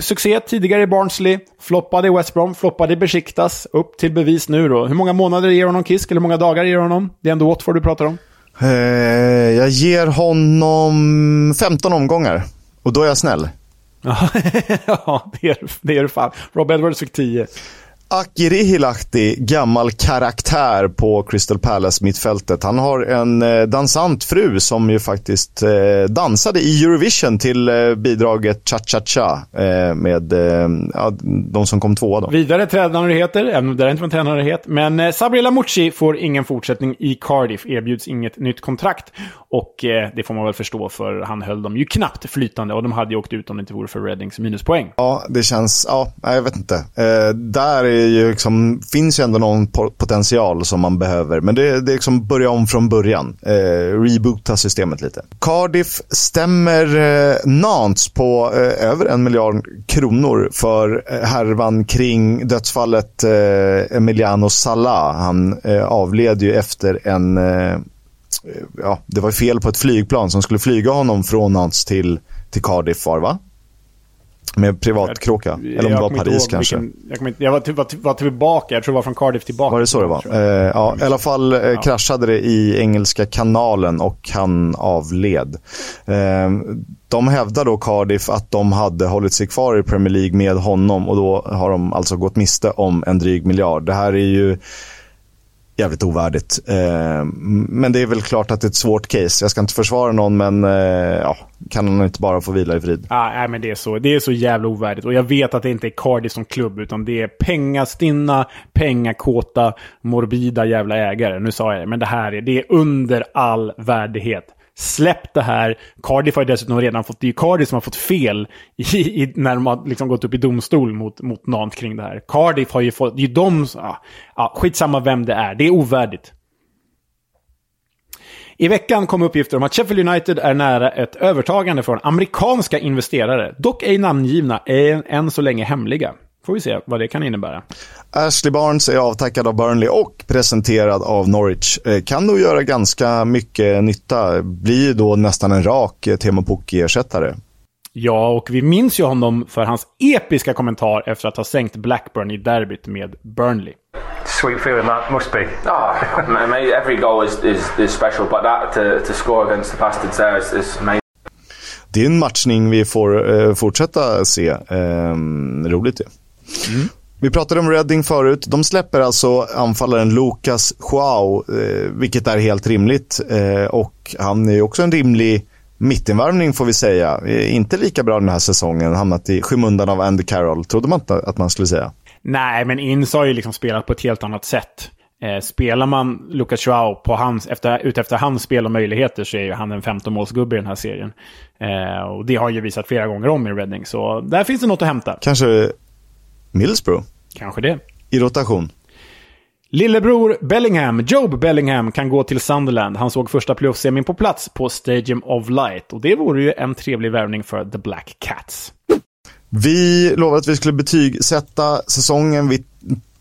[0.00, 3.66] Succé tidigare i Barnsley, floppade i West Brom, floppade i Besiktas.
[3.72, 4.86] Upp till bevis nu då.
[4.86, 6.10] Hur många månader ger honom Kisk?
[6.10, 7.10] Eller hur många dagar ger honom?
[7.20, 8.18] Det är ändå Watford du pratar om.
[8.62, 8.68] Eh,
[9.56, 12.42] jag ger honom 15 omgångar.
[12.82, 13.48] Och då är jag snäll.
[14.86, 16.30] ja, det är, det är fan.
[16.52, 17.46] Rob Edwards fick 10.
[18.12, 22.62] Akirihilahti, gammal karaktär på Crystal Palace-mittfältet.
[22.62, 25.70] Han har en eh, dansant fru som ju faktiskt eh,
[26.08, 29.46] dansade i Eurovision till eh, bidraget Cha-Cha-Cha
[29.94, 30.32] med
[30.94, 31.12] ja,
[31.52, 32.20] de som kom tvåa.
[32.20, 32.28] Då.
[32.28, 34.62] Vidare tränarigheter, även om det inte var en tränarighet.
[34.66, 39.12] Men Sabrina Mucci får ingen fortsättning i Cardiff, erbjuds inget nytt kontrakt.
[39.50, 39.74] Och
[40.16, 43.10] det får man väl förstå för han höll dem ju knappt flytande och de hade
[43.10, 44.92] ju åkt ut om det inte vore för Reddings minuspoäng.
[44.96, 46.84] Ja, det känns, ja, jag vet inte.
[47.34, 49.66] Där är ju liksom, finns ju ändå någon
[49.98, 51.40] potential som man behöver.
[51.40, 53.36] Men det, det är liksom börja om från början.
[53.42, 55.22] Eh, reboota systemet lite.
[55.40, 63.24] Cardiff stämmer eh, Nantes på eh, över en miljard kronor för eh, härvan kring dödsfallet
[63.24, 65.12] eh, Emiliano Sala.
[65.12, 67.78] Han eh, avled ju efter en eh,
[68.78, 72.20] ja, det var fel på ett flygplan som skulle flyga honom från Nantes till,
[72.50, 73.38] till Cardiff var va?
[74.56, 75.52] Med privatkråka.
[75.52, 76.76] Eller om det var Paris kanske.
[76.76, 79.44] Vilken, jag, inte, jag var, till, var, var, tillbaka, jag tror det var från Cardiff
[79.44, 79.72] tillbaka.
[79.72, 80.24] Var det så det var?
[80.32, 80.40] Eh,
[80.74, 81.82] ja, I alla fall eh, ja.
[81.82, 85.56] kraschade det i Engelska kanalen och han avled.
[86.04, 86.50] Eh,
[87.08, 91.08] de hävdar då Cardiff att de hade hållit sig kvar i Premier League med honom
[91.08, 93.86] och då har de alltså gått miste om en dryg miljard.
[93.86, 94.58] Det här är ju
[95.80, 96.58] jävligt ovärdigt.
[96.68, 97.24] Eh,
[97.68, 99.44] men det är väl klart att det är ett svårt case.
[99.44, 100.70] Jag ska inte försvara någon, men eh,
[101.20, 101.36] ja,
[101.70, 103.06] kan han inte bara få vila i frid?
[103.08, 103.98] Ah, nej, men det är, så.
[103.98, 105.04] det är så jävla ovärdigt.
[105.04, 109.72] Och jag vet att det inte är Cardiff som klubb, utan det är pengastinna, pengakåta,
[110.02, 111.38] morbida jävla ägare.
[111.38, 114.44] Nu sa jag det, men det här är, det är under all värdighet.
[114.80, 115.78] Släpp det här.
[116.02, 119.22] Cardiff har ju dessutom redan fått, det är ju Cardiff som har fått fel i,
[119.22, 122.22] i, när de har liksom gått upp i domstol mot, mot Nant kring det här.
[122.28, 123.96] Cardiff har ju fått, det är ju de, ah,
[124.36, 126.32] ja, skitsamma vem det är, det är ovärdigt.
[128.56, 133.54] I veckan kom uppgifter om att Sheffield United är nära ett övertagande från amerikanska investerare,
[133.58, 136.14] dock ej namngivna, än, än så länge hemliga
[136.46, 137.62] får vi se vad det kan innebära.
[138.10, 141.78] Ashley Barnes är avtackad av Burnley och presenterad av Norwich.
[141.86, 144.42] Eh, kan nog göra ganska mycket nytta.
[144.42, 147.34] Blir då nästan en rak eh, Teemu Pukki-ersättare.
[147.92, 149.86] Ja, och vi minns ju honom för hans
[150.16, 153.74] episka kommentar efter att ha sänkt Blackburn i derbyt med Burnley.
[154.40, 155.48] Sweet feeling that must be.
[155.66, 159.78] Oh, mate, every goal is, is, is special, but that to, to score against the
[159.78, 161.00] bastards there is, is amazing.
[161.88, 164.48] Det är en matchning vi får eh, fortsätta se.
[164.48, 165.14] Eh,
[165.66, 166.04] roligt det.
[166.68, 166.88] Mm.
[167.22, 168.46] Vi pratade om Reading förut.
[168.48, 173.20] De släpper alltså anfallaren Lucas Joao, eh, vilket är helt rimligt.
[173.30, 175.46] Eh, och han är också en rimlig
[175.78, 177.20] mittinvärvning får vi säga.
[177.26, 178.94] Eh, inte lika bra den här säsongen.
[178.94, 180.64] Hamnat i skymundan av Andy Carroll.
[180.64, 181.92] Trodde man inte att man skulle säga.
[182.22, 184.90] Nej, men Inns har ju liksom spelat på ett helt annat sätt.
[185.22, 189.42] Eh, spelar man Lucas Joao på hans, efter, utefter hans spel och möjligheter så är
[189.42, 191.12] ju han en 15-målsgubbe i den här serien.
[191.60, 194.66] Eh, och det har ju visat flera gånger om i Reading, så där finns det
[194.66, 195.18] något att hämta.
[195.20, 195.70] Kanske
[196.50, 197.04] Middlesbrough?
[197.34, 197.78] Kanske det.
[198.10, 198.72] I rotation?
[199.72, 202.96] Lillebror Bellingham, Job Bellingham, kan gå till Sunderland.
[202.96, 205.92] Han såg första playoff-semin på plats på Stadium of Light.
[205.92, 208.72] Och det vore ju en trevlig värvning för The Black Cats.
[209.48, 212.48] Vi lovade att vi skulle betygsätta säsongen.
[212.48, 212.64] Vi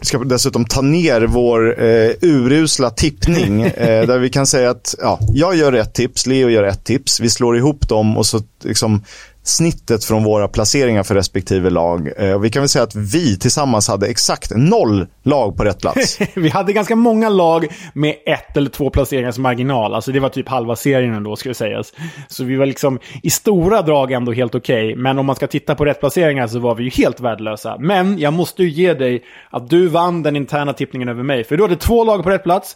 [0.01, 3.61] ska dessutom ta ner vår eh, urusla tippning.
[3.77, 7.19] eh, där vi kan säga att ja, jag gör ett tips, Leo gör ett tips.
[7.19, 9.03] Vi slår ihop dem och så liksom
[9.49, 12.11] snittet från våra placeringar för respektive lag.
[12.17, 16.19] Eh, vi kan väl säga att vi tillsammans hade exakt noll lag på rätt plats.
[16.35, 19.93] vi hade ganska många lag med ett eller två placeringars marginal.
[19.93, 21.93] Alltså det var typ halva serien ändå, skulle sägas.
[22.27, 24.85] Så vi var liksom i stora drag ändå helt okej.
[24.85, 25.03] Okay.
[25.03, 27.77] Men om man ska titta på rätt placeringar så var vi ju helt värdelösa.
[27.79, 31.43] Men jag måste ju ge dig att du vann den interna tippningen över mig.
[31.43, 32.75] För du hade två lag på rätt plats.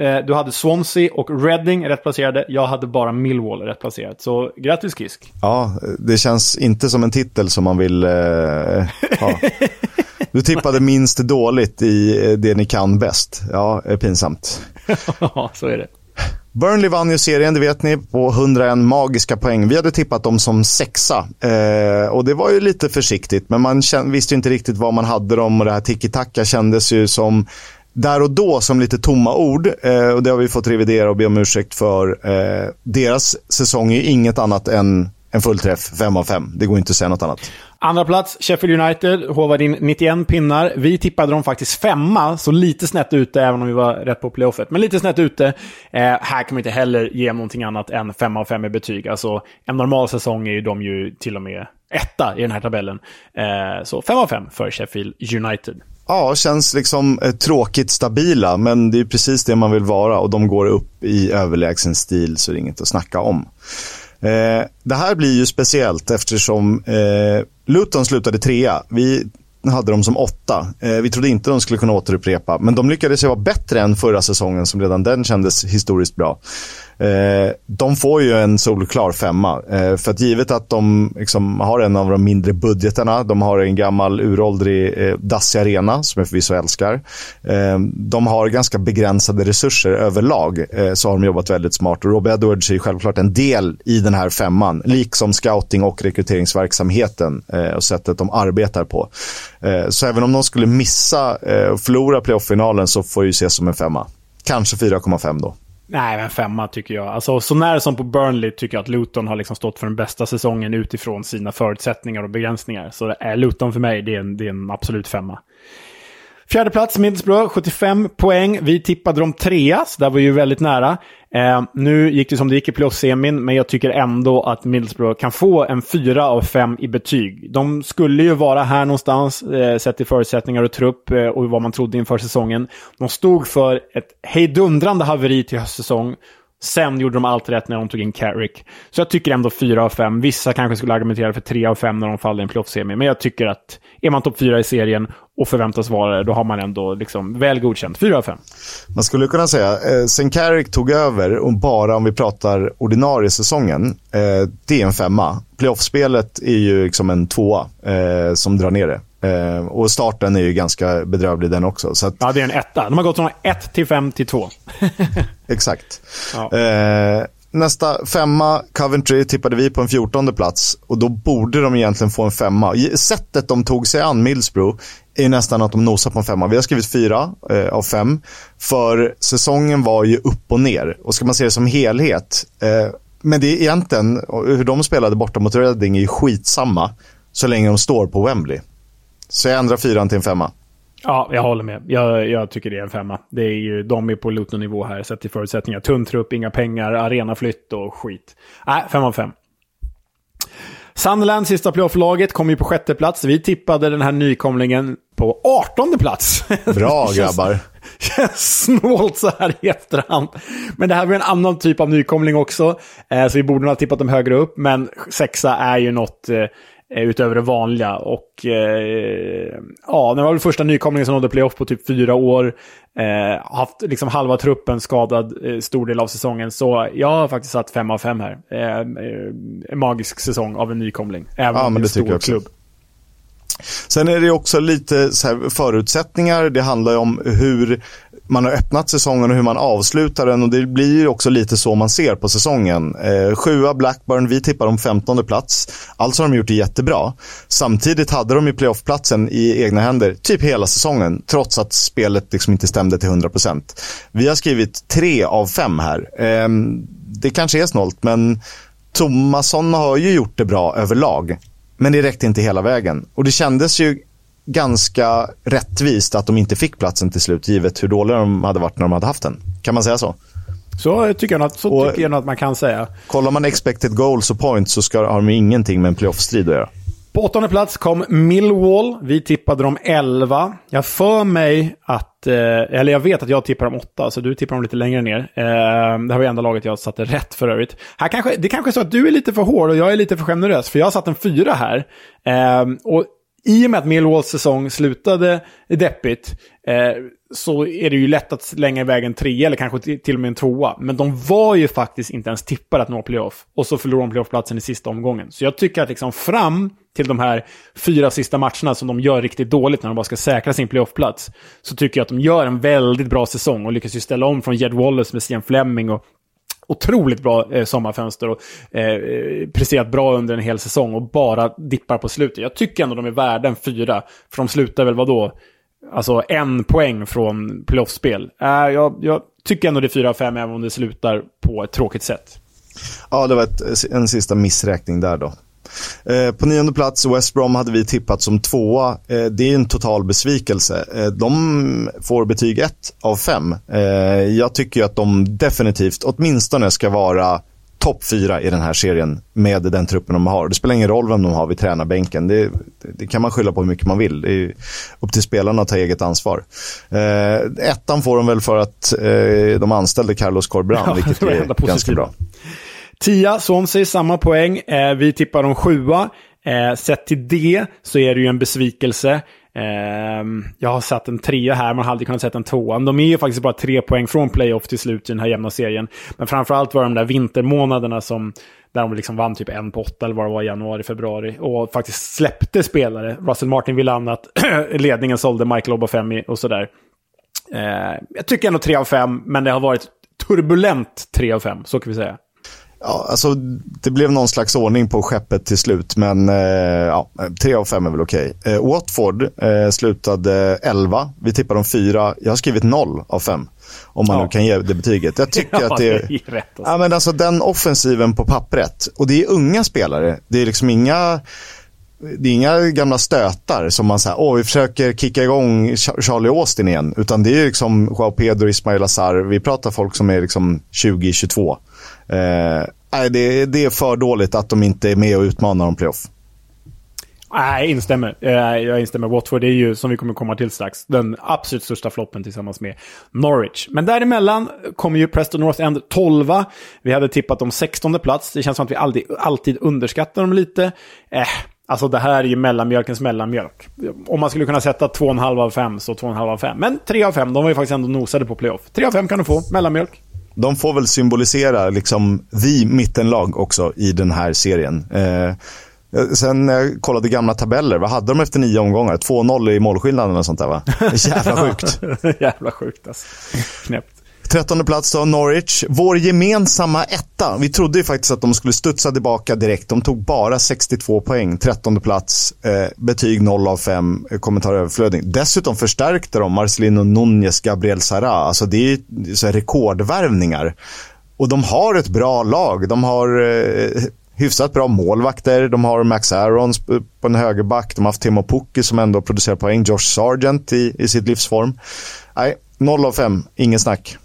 [0.00, 2.44] Eh, du hade Swansea och Reading rätt placerade.
[2.48, 4.20] Jag hade bara Millwall rätt placerat.
[4.20, 5.32] Så grattis Kisk.
[5.42, 8.10] Ja, det känns inte som en titel som man vill eh,
[9.20, 9.38] ha.
[10.32, 13.42] Du tippade minst dåligt i eh, det ni kan bäst.
[13.52, 14.62] Ja, är pinsamt.
[15.20, 15.86] Ja, så är det.
[16.52, 19.68] Burnley vann ju serien, det vet ni, på 101 magiska poäng.
[19.68, 21.28] Vi hade tippat dem som sexa.
[21.40, 25.36] Eh, och det var ju lite försiktigt, men man visste inte riktigt vad man hade
[25.36, 27.46] dem och det här tiki-taka kändes ju som
[27.92, 29.66] där och då som lite tomma ord.
[29.82, 32.18] Eh, och det har vi fått revidera och be om ursäkt för.
[32.22, 36.52] Eh, deras säsong är inget annat än en fullträff, 5 av 5.
[36.54, 37.52] Det går inte att säga något annat.
[37.78, 40.72] Andra plats, Sheffield United, håvade in 91 pinnar.
[40.76, 44.30] Vi tippade dem faktiskt femma, så lite snett ute, även om vi var rätt på
[44.30, 44.70] playoffet.
[44.70, 45.46] Men lite snett ute.
[45.46, 49.08] Eh, här kan man inte heller ge någonting annat än 5 av 5 i betyg.
[49.08, 52.60] Alltså, en normal säsong är ju de ju till och med etta i den här
[52.60, 52.98] tabellen.
[53.34, 55.80] Eh, så 5 av 5 för Sheffield United.
[56.08, 60.30] Ja, känns liksom eh, tråkigt stabila, men det är precis det man vill vara och
[60.30, 63.48] de går upp i överlägsen stil så det är inget att snacka om.
[64.20, 68.82] Eh, det här blir ju speciellt eftersom eh, Luton slutade trea.
[68.90, 69.24] Vi
[69.70, 70.66] hade dem som åtta.
[70.80, 73.96] Eh, vi trodde inte de skulle kunna återupprepa, men de lyckades ju vara bättre än
[73.96, 76.38] förra säsongen som redan den kändes historiskt bra.
[76.98, 79.62] Eh, de får ju en solklar femma.
[79.70, 83.58] Eh, för att givet att de liksom har en av de mindre budgeterna, de har
[83.58, 86.94] en gammal uråldrig eh, dassig arena som jag förvisso älskar.
[87.42, 92.04] Eh, de har ganska begränsade resurser överlag, eh, så har de jobbat väldigt smart.
[92.04, 97.42] Och Rob Edwards är självklart en del i den här femman, liksom scouting och rekryteringsverksamheten
[97.52, 99.08] eh, och sättet de arbetar på.
[99.60, 103.30] Eh, så även om de skulle missa eh, och förlora playoff-finalen så får det ju
[103.30, 104.06] ses som en femma.
[104.44, 105.54] Kanske 4,5 då.
[105.92, 107.06] Nej, men femma tycker jag.
[107.06, 109.96] Alltså, så när som på Burnley tycker jag att Luton har liksom stått för den
[109.96, 112.90] bästa säsongen utifrån sina förutsättningar och begränsningar.
[112.90, 115.38] Så är Luton för mig, det är en, det är en absolut femma.
[116.52, 118.58] Fjärde plats, Middlesbrough, 75 poäng.
[118.62, 120.98] Vi tippade dem trea, så där var ju väldigt nära.
[121.34, 125.20] Eh, nu gick det som det gick i plussemin, men jag tycker ändå att Middlesbrough
[125.20, 127.52] kan få en fyra av fem i betyg.
[127.52, 131.62] De skulle ju vara här någonstans, eh, sett till förutsättningar och trupp eh, och vad
[131.62, 132.68] man trodde inför säsongen.
[132.98, 136.16] De stod för ett hejdundrande haveri till höstsäsong.
[136.62, 138.64] Sen gjorde de allt rätt när de tog in Carrick.
[138.90, 140.20] Så jag tycker ändå 4 av 5.
[140.20, 142.96] Vissa kanske skulle argumentera för 3 av 5 när de faller i en playoff-semi.
[142.96, 145.06] Men jag tycker att är man topp 4 i serien
[145.36, 147.98] och förväntas vara det, då har man ändå liksom väl godkänt.
[147.98, 148.38] 4 av 5.
[148.94, 153.30] Man skulle kunna säga, eh, sen Carrick tog över, och bara om vi pratar ordinarie
[153.30, 155.42] säsongen, eh, det är en femma.
[155.58, 159.00] Playoff-spelet är ju liksom en tvåa eh, som drar ner det.
[159.22, 161.94] Eh, och starten är ju ganska bedrövlig den också.
[161.94, 162.14] Så att...
[162.18, 162.84] Ja, det är en etta.
[162.84, 164.48] De har gått från 1 till 5 till 2.
[165.48, 166.00] Exakt.
[166.34, 166.58] Ja.
[166.58, 170.76] Eh, nästa femma, Coventry, tippade vi på en fjortonde plats.
[170.86, 172.74] Och då borde de egentligen få en femma.
[172.94, 174.78] Sättet de tog sig an Middlesbrough
[175.14, 176.46] är nästan att de nosar på en femma.
[176.46, 178.20] Vi har skrivit fyra eh, av fem.
[178.58, 180.96] För säsongen var ju upp och ner.
[181.04, 182.44] Och ska man se det som helhet.
[182.62, 186.90] Eh, men det är egentligen, hur de spelade borta mot Reading är ju skitsamma.
[187.32, 188.60] Så länge de står på Wembley.
[189.32, 190.50] Så jag ändrar fyran till en femma.
[191.02, 191.82] Ja, jag håller med.
[191.86, 193.18] Jag, jag tycker det är en femma.
[193.30, 195.80] Det är ju, de är på Luton-nivå här, sett till förutsättningar.
[195.80, 198.36] Tunn trupp, inga pengar, arenaflytt och skit.
[198.66, 199.30] Nej, fem av fem.
[200.94, 203.24] Sunderland, sista playoff-laget, kom ju på sjätte plats.
[203.24, 206.44] Vi tippade den här nykomlingen på artonde plats.
[206.74, 207.58] Bra grabbar.
[207.98, 210.28] Känns snålt så här i efterhand.
[210.76, 212.78] Men det här var en annan typ av nykomling också.
[213.10, 214.56] Eh, så vi borde nog ha tippat dem högre upp.
[214.56, 216.44] Men sexa är ju något eh,
[216.96, 217.96] utöver det vanliga.
[217.96, 219.54] Och eh,
[219.86, 222.54] ja, det var väl första nykomlingen som nådde playoff på typ fyra år.
[222.98, 226.50] Eh, haft liksom halva truppen skadad eh, stor del av säsongen.
[226.50, 228.38] Så jag har faktiskt satt fem av fem här.
[228.50, 228.78] Eh,
[229.68, 231.26] en magisk säsong av en nykomling.
[231.36, 232.44] Även Ja, om men det är det en stor klubb.
[233.88, 235.10] Sen är det också lite
[235.50, 236.50] förutsättningar.
[236.50, 237.82] Det handlar ju om hur
[238.32, 240.42] man har öppnat säsongen och hur man avslutar den.
[240.42, 242.94] Och Det blir ju också lite så man ser på säsongen.
[242.94, 245.68] Eh, sjua Blackburn, vi tippar om 15 plats.
[245.96, 247.12] Alltså har de gjort det jättebra.
[247.48, 251.22] Samtidigt hade de ju playoffplatsen i egna händer typ hela säsongen.
[251.26, 253.62] Trots att spelet liksom inte stämde till 100%.
[254.12, 256.08] Vi har skrivit tre av fem här.
[256.18, 256.48] Eh,
[257.22, 258.40] det kanske är snålt, men
[258.92, 261.36] Tomasson har ju gjort det bra överlag.
[261.76, 263.06] Men det räckte inte hela vägen.
[263.14, 263.98] Och det kändes ju
[264.46, 268.76] ganska rättvist att de inte fick platsen till slut, givet hur dåliga de hade varit
[268.78, 269.36] när de hade haft den.
[269.62, 270.14] Kan man säga så?
[270.82, 272.86] Så tycker jag att, så Och- tycker jag nog att man kan säga.
[273.06, 276.54] Kollar man expected goals och points så ska, har de ingenting med en playoff-strid att
[276.54, 276.68] göra.
[277.12, 278.96] På åttonde plats kom Millwall.
[279.02, 280.52] Vi tippade dem 11.
[280.70, 284.34] Jag för mig att, eh, eller jag vet att jag tippar dem 8, så du
[284.34, 285.18] tippar dem lite längre ner.
[285.18, 287.76] Eh, det här var enda laget jag satte rätt för övrigt.
[287.98, 289.96] Här kanske, det kanske är så att du är lite för hård och jag är
[289.96, 291.84] lite för generös, för jag har satt en fyra här.
[292.26, 293.04] Eh, och
[293.44, 296.34] i och med att Millwalls säsong slutade deppigt
[296.66, 296.92] eh,
[297.34, 300.28] så är det ju lätt att slänga iväg en trea eller kanske till och med
[300.28, 300.76] en tvåa.
[300.80, 303.46] Men de var ju faktiskt inte ens tippade att nå playoff.
[303.56, 305.32] Och så förlorade de playoffplatsen i sista omgången.
[305.32, 309.22] Så jag tycker att liksom fram till de här fyra sista matcherna som de gör
[309.22, 311.30] riktigt dåligt när de bara ska säkra sin playoffplats.
[311.62, 314.42] Så tycker jag att de gör en väldigt bra säsong och lyckas ju ställa om
[314.42, 316.04] från Jed Wallace med Stian Fleming och
[316.66, 318.40] otroligt bra eh, sommarfönster och
[318.70, 322.38] eh, eh, presterat bra under en hel säsong och bara dippar på slutet.
[322.38, 325.32] Jag tycker ändå de är värda en fyra, för de slutar väl vadå?
[325.92, 328.30] Alltså en poäng från playoffspel.
[328.40, 331.64] Äh, jag, jag tycker ändå det är fyra av fem, även om det slutar på
[331.64, 332.38] ett tråkigt sätt.
[333.10, 335.32] Ja, det var ett, en sista missräkning där då.
[336.04, 338.90] Eh, på nionde plats, West Brom hade vi tippat som tvåa.
[339.08, 340.84] Eh, det är en total besvikelse.
[340.94, 343.54] Eh, de får betyg 1 av 5.
[343.72, 343.80] Eh,
[344.22, 347.40] jag tycker att de definitivt, åtminstone ska vara
[347.82, 350.48] topp fyra i den här serien med den truppen de har.
[350.48, 352.28] Det spelar ingen roll vem de har vid tränarbänken.
[352.28, 352.50] Det,
[352.98, 354.20] det kan man skylla på hur mycket man vill.
[354.20, 354.54] Det är
[355.00, 356.44] upp till spelarna att ta eget ansvar.
[356.90, 361.66] Eh, ettan får de väl för att eh, de anställde Carlos Corberan, Ja, vilket är
[361.66, 362.10] ganska bra.
[363.02, 364.58] Tia, Swansea, samma poäng.
[364.58, 366.10] Eh, vi tippar dem sjua.
[366.44, 369.12] Eh, sett till det så är det ju en besvikelse.
[369.54, 370.24] Eh,
[370.58, 372.78] jag har satt en trea här, man hade aldrig kunnat sätta en tvåa.
[372.78, 375.50] De är ju faktiskt bara tre poäng från playoff till slut i den här jämna
[375.50, 375.88] serien.
[376.16, 378.32] Men framförallt var det de där vintermånaderna som
[378.72, 381.36] där de liksom vann typ en på åtta eller vad det var i januari, februari.
[381.40, 383.16] Och faktiskt släppte spelare.
[383.20, 384.26] Russell Martin ville annat.
[384.72, 386.68] Ledningen sålde Michael Obafemi och sådär.
[387.54, 389.86] Eh, jag tycker ändå tre av fem, men det har varit
[390.28, 392.18] turbulent tre av fem, så kan vi säga.
[392.84, 393.34] Ja, alltså,
[393.82, 397.10] det blev någon slags ordning på skeppet till slut, men eh, ja,
[397.40, 398.36] tre av fem är väl okej.
[398.44, 401.10] Eh, Watford eh, slutade 11.
[401.22, 402.14] Vi tippar om fyra.
[402.20, 403.48] Jag har skrivit noll av fem.
[403.84, 404.22] Om man Ja.
[404.22, 405.18] nu kan ge det betyget.
[405.18, 406.72] Jag tycker Ja, att det det är rätt, alltså.
[406.72, 408.88] Ja, men alltså den offensiven på pappret.
[408.98, 410.18] Och det är unga spelare.
[410.28, 411.20] Det är liksom inga...
[412.18, 416.68] Det är inga gamla stötar som man säger, åh vi försöker kicka igång Charlie Austin
[416.68, 416.94] igen.
[416.96, 419.14] Utan det är liksom Joao Pedro, Ismail Azar.
[419.14, 421.50] Vi pratar folk som är liksom 20-22.
[422.08, 425.76] Eh, nej, det, det är för dåligt att de inte är med och utmanar om
[425.76, 426.06] playoff.
[427.32, 428.16] Nej, jag instämmer.
[428.20, 429.08] Eh, jag instämmer.
[429.08, 432.74] Watford är ju, som vi kommer komma till strax, den absolut största floppen tillsammans med
[433.10, 433.68] Norwich.
[433.70, 436.32] Men däremellan kommer ju Preston North End 12.
[436.82, 438.32] Vi hade tippat dem 16 plats.
[438.32, 440.72] Det känns som att vi alltid, alltid underskattar dem lite.
[441.10, 441.26] Eh,
[441.68, 443.68] alltså det här är ju mellanmjölkens mellanmjölk.
[444.08, 446.58] Om man skulle kunna sätta 2,5 av 5 så 2,5 av 5.
[446.58, 448.60] Men 3 av 5, de var ju faktiskt ändå nosade på playoff.
[448.72, 450.02] 3 av 5 kan du få, mellanmjölk.
[450.34, 454.86] De får väl symbolisera liksom the mittenlag också i den här serien.
[454.90, 455.34] Eh,
[456.14, 458.96] sen när jag kollade gamla tabeller, vad hade de efter nio omgångar?
[458.96, 460.62] 2-0 i målskillnaden och sånt där va?
[460.94, 461.80] Jävla sjukt.
[462.20, 463.06] Jävla sjukt alltså.
[463.66, 464.01] Knäppt.
[464.32, 465.64] Trettonde plats då, Norwich.
[465.68, 467.36] Vår gemensamma etta.
[467.40, 469.68] Vi trodde ju faktiskt att de skulle studsa tillbaka direkt.
[469.68, 471.38] De tog bara 62 poäng.
[471.38, 475.12] Trettonde plats, eh, betyg 0 av 5, eh, kommentar överflödig.
[475.12, 478.10] Dessutom förstärkte de Marcelino Nunez, Gabriel Sara.
[478.10, 480.54] Alltså det är ju så här rekordvärvningar.
[481.16, 482.68] Och de har ett bra lag.
[482.68, 483.82] De har eh,
[484.14, 485.48] hyfsat bra målvakter.
[485.48, 486.58] De har Max Aarons
[487.00, 487.76] på en högerback.
[487.76, 489.62] De har haft Timo Pukki som ändå producerar poäng.
[489.62, 491.58] Josh Sargent i, i sitt livsform.
[492.16, 493.24] Nej, 0 av 5.
[493.36, 493.98] Ingen snack.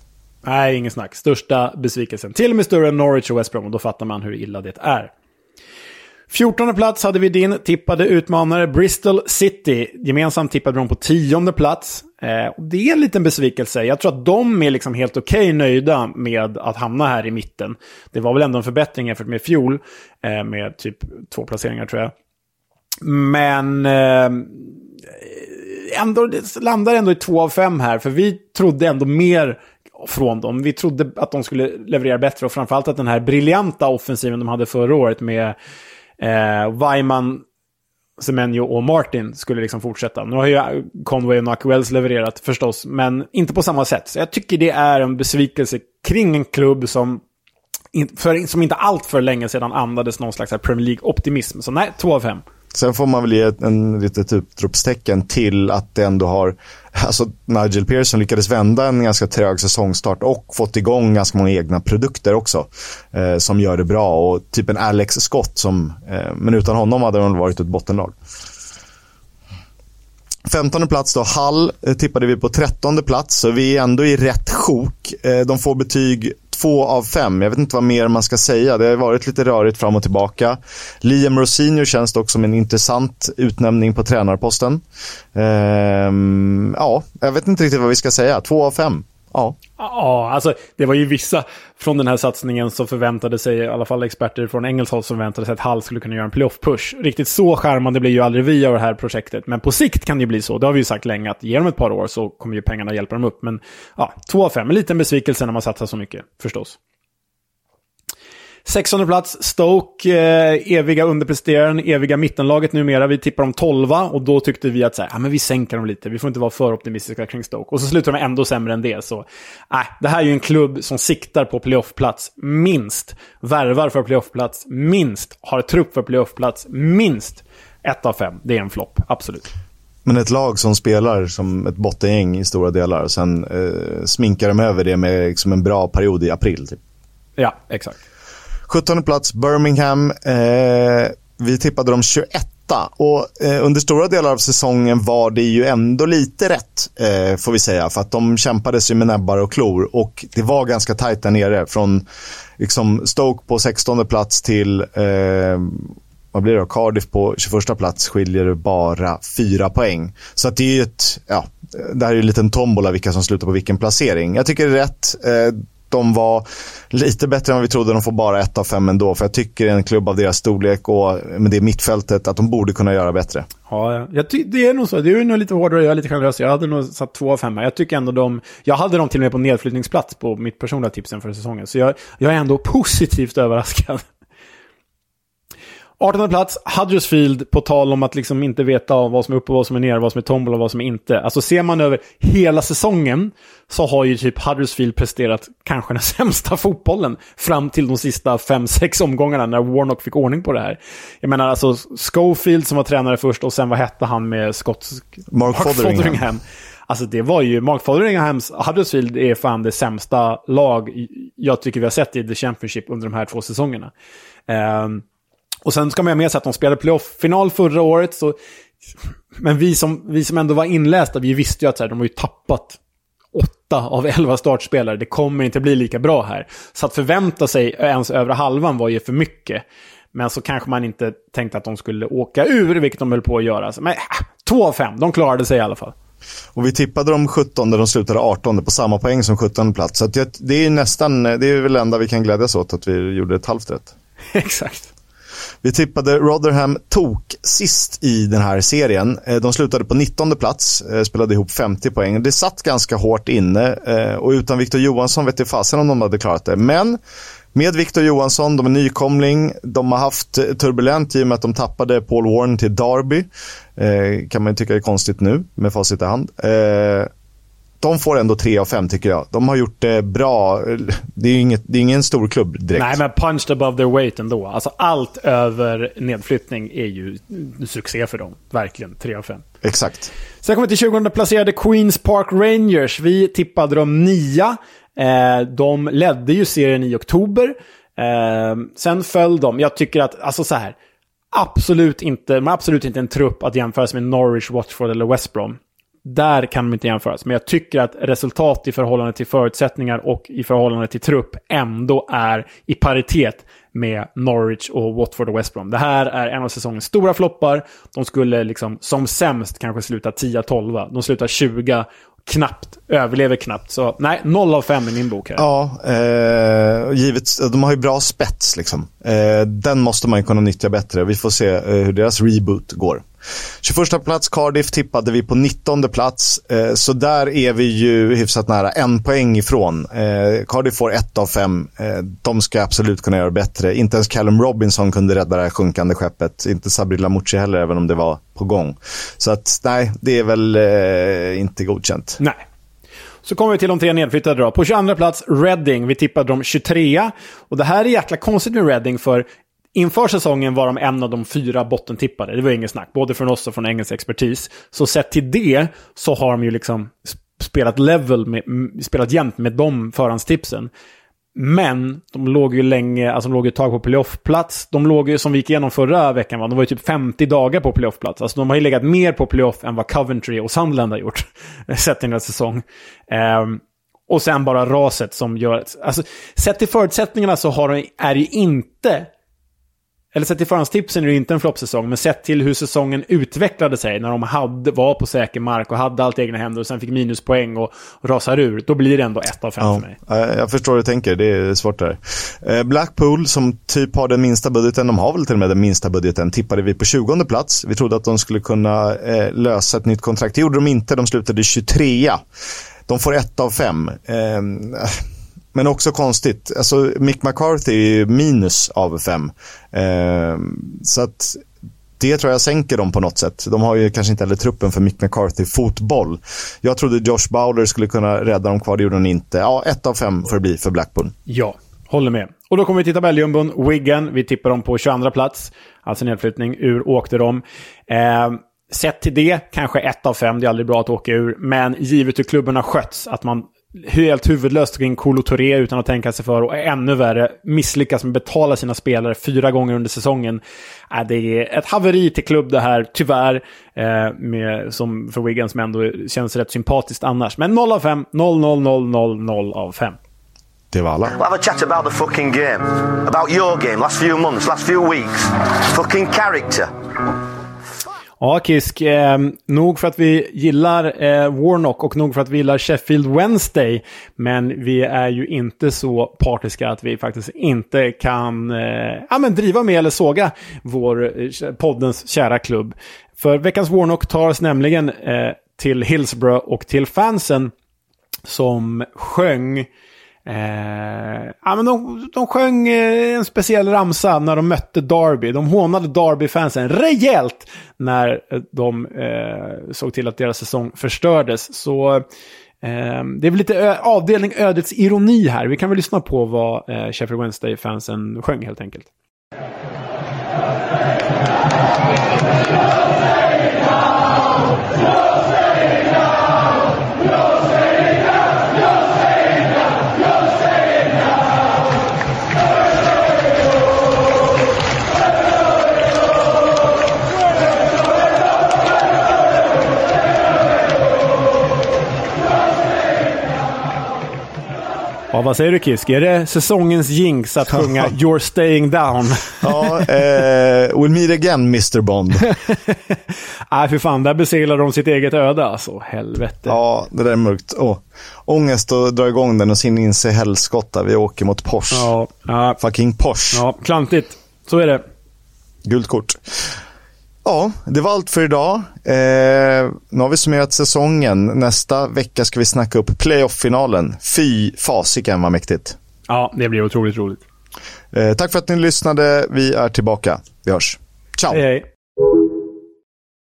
[0.48, 1.16] Nej, ingen snack.
[1.16, 2.34] Största besvikelsen.
[2.34, 3.66] Till och med större än Norwich och West Brom.
[3.66, 5.12] Och då fattar man hur illa det är.
[6.30, 9.88] 14 plats hade vi din tippade utmanare Bristol City.
[9.93, 12.04] Gemensamt tippade de på tionde plats.
[12.22, 13.84] Eh, det är en liten besvikelse.
[13.84, 17.32] Jag tror att de är liksom helt okej okay nöjda med att hamna här i
[17.32, 17.76] mitten.
[18.12, 19.80] Det var väl ändå en förbättring jämfört med fjol.
[20.24, 20.98] Eh, med typ
[21.36, 22.12] två placeringar tror jag.
[23.02, 23.86] Men...
[23.86, 24.30] Eh,
[26.02, 26.30] ändå,
[26.62, 28.00] landar ändå i två av fem här.
[28.00, 29.60] För vi trodde ändå mer
[30.08, 30.64] från dem.
[30.64, 34.48] Vi trodde att de skulle leverera bättre och framförallt att den här briljanta offensiven de
[34.48, 35.48] hade förra året med
[36.22, 37.41] eh, Weimann,
[38.22, 40.24] Semenyo och Martin skulle liksom fortsätta.
[40.24, 44.08] Nu har ju Conway och Nack levererat förstås, men inte på samma sätt.
[44.08, 47.20] Så jag tycker det är en besvikelse kring en klubb som,
[48.18, 51.62] för, som inte allt för länge sedan andades någon slags Premier League-optimism.
[51.62, 52.38] Så nej, två av fem.
[52.78, 56.55] Sen får man väl ge en litet typ utropstecken till att det ändå har,
[56.91, 61.80] alltså Nigel Pearson lyckades vända en ganska trög säsongstart och fått igång ganska många egna
[61.80, 62.67] produkter också.
[63.11, 67.01] Eh, som gör det bra och typ en Alex Scott som, eh, men utan honom
[67.01, 68.13] hade de varit ett bottenlag.
[70.51, 74.17] 15 plats då, Hall eh, tippade vi på 13 plats, så vi är ändå i
[74.17, 75.13] rätt sjok.
[75.23, 77.41] Eh, de får betyg två av fem.
[77.41, 78.78] Jag vet inte vad mer man ska säga.
[78.78, 80.58] Det har varit lite rörigt fram och tillbaka.
[80.99, 84.82] Liam Rosinho känns dock som en intressant utnämning på tränarposten.
[85.34, 88.41] Ehm, ja, jag vet inte riktigt vad vi ska säga.
[88.41, 89.03] Två av fem.
[89.38, 89.55] Ja.
[89.77, 91.43] Ja, alltså det var ju vissa
[91.79, 95.17] från den här satsningen som förväntade sig, i alla fall experter från engelskt håll som
[95.17, 97.03] förväntade sig att Hall skulle kunna göra en playoff-push.
[97.03, 100.17] Riktigt så skärmande blir ju aldrig vi av det här projektet, men på sikt kan
[100.17, 100.57] det ju bli så.
[100.57, 102.61] Det har vi ju sagt länge, att ge dem ett par år så kommer ju
[102.61, 103.41] pengarna hjälpa dem upp.
[103.41, 103.59] Men
[103.97, 106.77] ja, två av fem, en liten besvikelse när man satsar så mycket, förstås.
[108.68, 113.07] 16 plats, Stoke, eh, eviga underpresteraren, eviga mittenlaget numera.
[113.07, 115.78] Vi tippar dem 12 och då tyckte vi att så här, ja, men vi sänker
[115.78, 116.09] dem lite.
[116.09, 117.70] Vi får inte vara för optimistiska kring Stoke.
[117.70, 119.03] Och så slutar de ändå sämre än det.
[119.03, 119.20] Så,
[119.74, 123.15] äh, det här är ju en klubb som siktar på playoffplats, minst.
[123.41, 125.38] Värvar för playoffplats, minst.
[125.41, 127.43] Har trupp för playoffplats, minst.
[127.84, 129.47] Ett av fem, det är en flopp, absolut.
[130.03, 134.47] Men ett lag som spelar som ett bottengäng i stora delar och sen eh, sminkar
[134.47, 136.68] de över det med liksom en bra period i april.
[136.68, 136.80] Typ.
[137.36, 137.97] Ja, exakt.
[138.68, 140.11] 17 plats Birmingham.
[140.11, 142.47] Eh, vi tippade dem 21
[142.97, 147.51] och eh, under stora delar av säsongen var det ju ändå lite rätt, eh, får
[147.51, 147.89] vi säga.
[147.89, 151.32] För att de kämpades ju med näbbar och klor och det var ganska tajt där
[151.32, 151.65] nere.
[151.65, 152.05] Från
[152.57, 155.59] liksom, Stoke på 16 plats till eh,
[156.32, 156.65] vad blir det då?
[156.65, 160.13] Cardiff på 21 plats skiljer det bara fyra poäng.
[160.36, 161.45] Så att det är ju ett, ja,
[161.93, 164.36] det här är ju en liten tombola vilka som slutar på vilken placering.
[164.36, 165.15] Jag tycker det är rätt.
[165.26, 165.59] Eh,
[165.89, 166.47] de var
[166.89, 167.93] lite bättre än vad vi trodde.
[167.93, 169.15] De får bara ett av fem ändå.
[169.15, 172.73] För jag tycker en klubb av deras storlek och med det mittfältet att de borde
[172.73, 173.45] kunna göra bättre.
[173.69, 175.01] Ja, jag det är nog så.
[175.01, 176.39] Du är nog lite hårdare jag är lite generös.
[176.39, 177.57] Jag hade nog satt två av fem.
[177.57, 178.41] Jag tycker ändå de...
[178.63, 181.67] Jag hade dem till och med på nedflyttningsplats på mitt personliga tips inför säsongen.
[181.67, 183.99] Så jag, jag är ändå positivt överraskad.
[186.00, 189.68] 18 plats, Huddersfield, på tal om att liksom inte veta vad som är uppe, vad
[189.68, 191.20] som är nere, vad som är tombola och vad som är inte.
[191.22, 193.32] Alltså ser man över hela säsongen
[193.70, 199.04] så har ju typ Huddersfield presterat kanske den sämsta fotbollen fram till de sista 5-6
[199.04, 200.80] omgångarna när Warnock fick ordning på det här.
[201.20, 201.76] Jag menar alltså
[202.14, 205.06] Schofield som var tränare först och sen vad hette han med skotsk...
[205.18, 205.95] Mark, Mark Fotheringham.
[205.95, 206.39] Fotheringham.
[206.88, 211.86] Alltså det var ju, Mark Fotheringhams Huddersfield är fan det sämsta lag jag tycker vi
[211.86, 213.91] har sett i The Championship under de här två säsongerna.
[214.84, 215.04] Um,
[215.64, 218.14] och sen ska man ha med sig att de spelade playoff-final förra året.
[218.14, 218.34] Så...
[219.39, 221.99] Men vi som, vi som ändå var inlästa, vi visste ju att så här, de
[221.99, 222.78] har ju tappat
[223.34, 224.97] åtta av elva startspelare.
[224.97, 226.47] Det kommer inte bli lika bra här.
[226.74, 229.64] Så att förvänta sig ens övre halvan var ju för mycket.
[230.12, 233.38] Men så kanske man inte tänkte att de skulle åka ur, vilket de höll på
[233.38, 233.74] att göra.
[233.80, 233.97] Men äh,
[234.47, 235.93] två av fem, de klarade sig i alla fall.
[236.53, 239.99] Och vi tippade de 17, de slutade 18 på samma poäng som 17 plats.
[239.99, 242.88] Så det, det är nästan, det är väl det enda vi kan glädjas åt, att
[242.88, 243.95] vi gjorde ett halvt rätt.
[244.34, 244.93] Exakt.
[245.62, 249.20] Vi tippade Rotherham tok sist i den här serien.
[249.26, 252.24] Eh, de slutade på 19 plats, eh, spelade ihop 50 poäng.
[252.24, 256.02] Det satt ganska hårt inne eh, och utan Victor Johansson vet jag fasen om de
[256.02, 256.56] hade klarat det.
[256.56, 256.98] Men
[257.54, 261.54] med Victor Johansson, de är nykomling, de har haft turbulent i och med att de
[261.54, 263.24] tappade Paul Warren till Derby.
[264.30, 266.32] kan man tycka är konstigt nu med facit i hand
[267.80, 269.28] de får ändå 3 av 5 tycker jag.
[269.32, 270.61] De har gjort det bra.
[271.15, 272.84] Det är, inget, det är ingen stor klubb direkt.
[272.84, 274.47] Nej, men punched above their weight ändå.
[274.47, 277.17] Alltså allt över nedflyttning är ju
[277.67, 278.36] succé för dem.
[278.51, 278.95] Verkligen.
[278.95, 279.41] 3 av 5.
[279.61, 280.11] Exakt.
[280.39, 282.99] Sen kommer vi till 20 placerade Queens Park Rangers.
[282.99, 284.57] Vi tippade dem nia.
[284.99, 287.53] Eh, de ledde ju serien i oktober.
[287.97, 289.59] Eh, sen föll de.
[289.59, 290.75] Jag tycker att, alltså så här.
[291.36, 295.57] Absolut inte, de absolut inte en trupp att jämföras med Norwich, Watford eller West Brom.
[296.16, 297.26] Där kan de inte jämföras.
[297.26, 302.08] Men jag tycker att resultat i förhållande till förutsättningar och i förhållande till trupp ändå
[302.12, 305.70] är i paritet med Norwich och Watford och West Brom.
[305.70, 307.66] Det här är en av säsongens stora floppar.
[307.95, 310.93] De skulle liksom som sämst kanske sluta 10-12.
[310.93, 311.86] De slutar 20
[312.28, 313.72] knappt, överlever knappt.
[313.72, 315.30] Så nej, 0 av 5 i min bok.
[315.30, 315.38] Här.
[315.38, 318.88] Ja, eh, givet, de har ju bra spets liksom.
[319.03, 321.03] Eh, den måste man ju kunna nyttja bättre.
[321.03, 323.03] Vi får se eh, hur deras reboot går.
[323.61, 326.39] 21 plats Cardiff tippade vi på 19 plats.
[326.49, 328.69] Eh, så där är vi ju hyfsat nära.
[328.69, 329.86] En poäng ifrån.
[329.86, 331.67] Eh, Cardiff får 1 av 5.
[331.80, 333.75] Eh, de ska absolut kunna göra bättre.
[333.75, 336.45] Inte ens Callum Robinson kunde rädda det här sjunkande skeppet.
[336.45, 338.78] Inte Sabri Lamouchi heller, även om det var på gång.
[339.17, 342.17] Så att nej, det är väl eh, inte godkänt.
[342.19, 342.47] Nej.
[343.21, 344.51] Så kommer vi till de tre nedflyttade då.
[344.51, 345.88] På 22 plats, Reading.
[345.88, 347.11] Vi tippade dem 23.
[347.49, 349.25] Och det här är jäkla konstigt med Reading, för
[349.78, 352.36] Inför säsongen var de en av de fyra bottentippade.
[352.36, 354.49] Det var inget snack, både från oss och från engelsk expertis.
[354.69, 356.89] Så sett till det så har de ju liksom
[357.41, 358.43] spelat level, med,
[358.82, 360.69] spelat jämnt med de förhandstipsen.
[361.36, 364.69] Men de låg ju länge, alltså de låg ett tag på playoffplats.
[364.69, 366.47] De låg ju, som vi gick igenom förra veckan, va?
[366.47, 368.21] de var ju typ 50 dagar på playoffplats.
[368.21, 371.25] Alltså de har ju legat mer på playoff än vad Coventry och Sunderland har gjort.
[371.78, 372.61] sett till den här säsong.
[373.41, 373.59] Um,
[374.09, 375.63] och sen bara raset som gör...
[375.84, 376.03] Alltså,
[376.36, 379.07] sett till förutsättningarna så har de, är det ju inte
[380.18, 383.78] eller sett till förhandstipsen är det inte en floppsäsong, men sett till hur säsongen utvecklade
[383.78, 386.80] sig när de hade, var på säker mark och hade allt egna händer och sen
[386.80, 389.88] fick minuspoäng och, och rasar ur, då blir det ändå ett av fem ja, för
[389.88, 389.97] mig.
[390.38, 391.97] Jag förstår hur du tänker, det är svårt där.
[392.47, 395.59] Eh, Blackpool, som typ har den minsta budgeten, de har väl till och med den
[395.59, 397.65] minsta budgeten, tippade vi på 20 plats.
[397.68, 400.36] Vi trodde att de skulle kunna eh, lösa ett nytt kontrakt.
[400.36, 402.11] Det gjorde de inte, de slutade 23.
[402.86, 403.91] De får ett av fem.
[405.58, 406.51] Men också konstigt.
[406.58, 409.32] Alltså, Mick McCarthy är minus av fem.
[409.72, 410.38] Eh,
[410.84, 411.36] så att
[411.97, 413.45] det tror jag sänker dem på något sätt.
[413.51, 416.20] De har ju kanske inte heller truppen för Mick McCarthy-fotboll.
[416.62, 419.38] Jag trodde Josh Bowler skulle kunna rädda dem kvar, det gjorde hon inte.
[419.38, 421.14] Ja, ett av fem får det bli för Blackburn.
[421.24, 421.55] Ja,
[421.88, 422.30] håller med.
[422.49, 423.70] Och då kommer vi till tabelljumbon.
[423.70, 425.51] Wigan, vi tippar dem på 22 plats.
[425.84, 427.41] Alltså nedflyttning, ur åkte de.
[427.91, 428.32] Eh,
[428.72, 430.39] sett till det, kanske ett av fem.
[430.39, 431.36] Det är aldrig bra att åka ur.
[431.39, 433.43] Men givet hur klubben har skötts, att man
[433.88, 438.17] helt huvudlöst in Kolo Touré utan att tänka sig för och ännu värre misslyckas med
[438.17, 440.41] att betala sina spelare fyra gånger under säsongen.
[440.91, 443.43] Äh, det är ett haveri till klubb det här, tyvärr.
[443.75, 447.38] Eh, med, som för Wigan som ändå känns rätt sympatiskt annars.
[447.38, 449.93] Men 0 av 5, 0, 0, 0, 0, 0 av 5.
[450.69, 451.07] Det var alla.
[451.07, 452.63] We'll have a chat about the fucking game.
[453.07, 455.28] About your game, last few months, last few weeks.
[455.75, 456.67] Fucking character.
[458.20, 458.82] Ja, Kisk.
[458.82, 463.07] Eh, nog för att vi gillar eh, Warnock och nog för att vi gillar Sheffield
[463.07, 463.84] Wednesday.
[464.15, 469.36] Men vi är ju inte så partiska att vi faktiskt inte kan eh, ja, men
[469.36, 470.32] driva med eller såga
[470.63, 472.74] vår eh, poddens kära klubb.
[473.18, 477.51] För veckans Warnock tar oss nämligen eh, till Hillsborough och till fansen
[478.24, 479.65] som sjöng
[480.28, 485.32] Eh, ja, men de, de sjöng eh, en speciell ramsa när de mötte Derby.
[485.32, 491.53] De hånade Derby-fansen rejält när eh, de eh, såg till att deras säsong förstördes.
[491.53, 492.03] Så eh,
[493.19, 495.47] det är väl lite avdelning ödets ironi här.
[495.47, 498.86] Vi kan väl lyssna på vad eh, Sheffield Wednesday-fansen sjöng helt enkelt.
[525.12, 525.89] Ja, vad säger du Kisk?
[525.89, 529.05] Är det säsongens jinx att sjunga “You're staying down”?
[529.41, 532.14] ja, eh, we'll meet again Mr Bond.
[533.51, 534.03] Nej, för fan.
[534.03, 535.80] Där beseglar de sitt eget öde alltså.
[535.86, 536.39] Helvete.
[536.43, 537.53] Ja, det där är mörkt.
[537.53, 537.78] Oh.
[538.26, 540.84] Ångest att dra igång den och sin inse helskotta.
[540.84, 541.76] Vi åker mot Porsche.
[541.76, 542.55] Ja, ja.
[542.62, 543.38] Fucking Porsche.
[543.38, 544.18] Ja, klantigt.
[544.47, 544.82] Så är det.
[545.64, 546.16] Gult kort.
[547.28, 548.55] Ja, det var allt för idag.
[548.84, 551.25] Eh, nu har vi summerat säsongen.
[551.25, 553.95] Nästa vecka ska vi snacka upp playoff-finalen.
[554.15, 555.78] Fy fasiken vad mäktigt.
[556.07, 557.19] Ja, det blir otroligt roligt.
[557.91, 559.28] Eh, tack för att ni lyssnade.
[559.30, 560.21] Vi är tillbaka.
[560.45, 560.80] Vi hörs.
[561.17, 561.34] Ciao!
[561.34, 561.76] Hej, hej.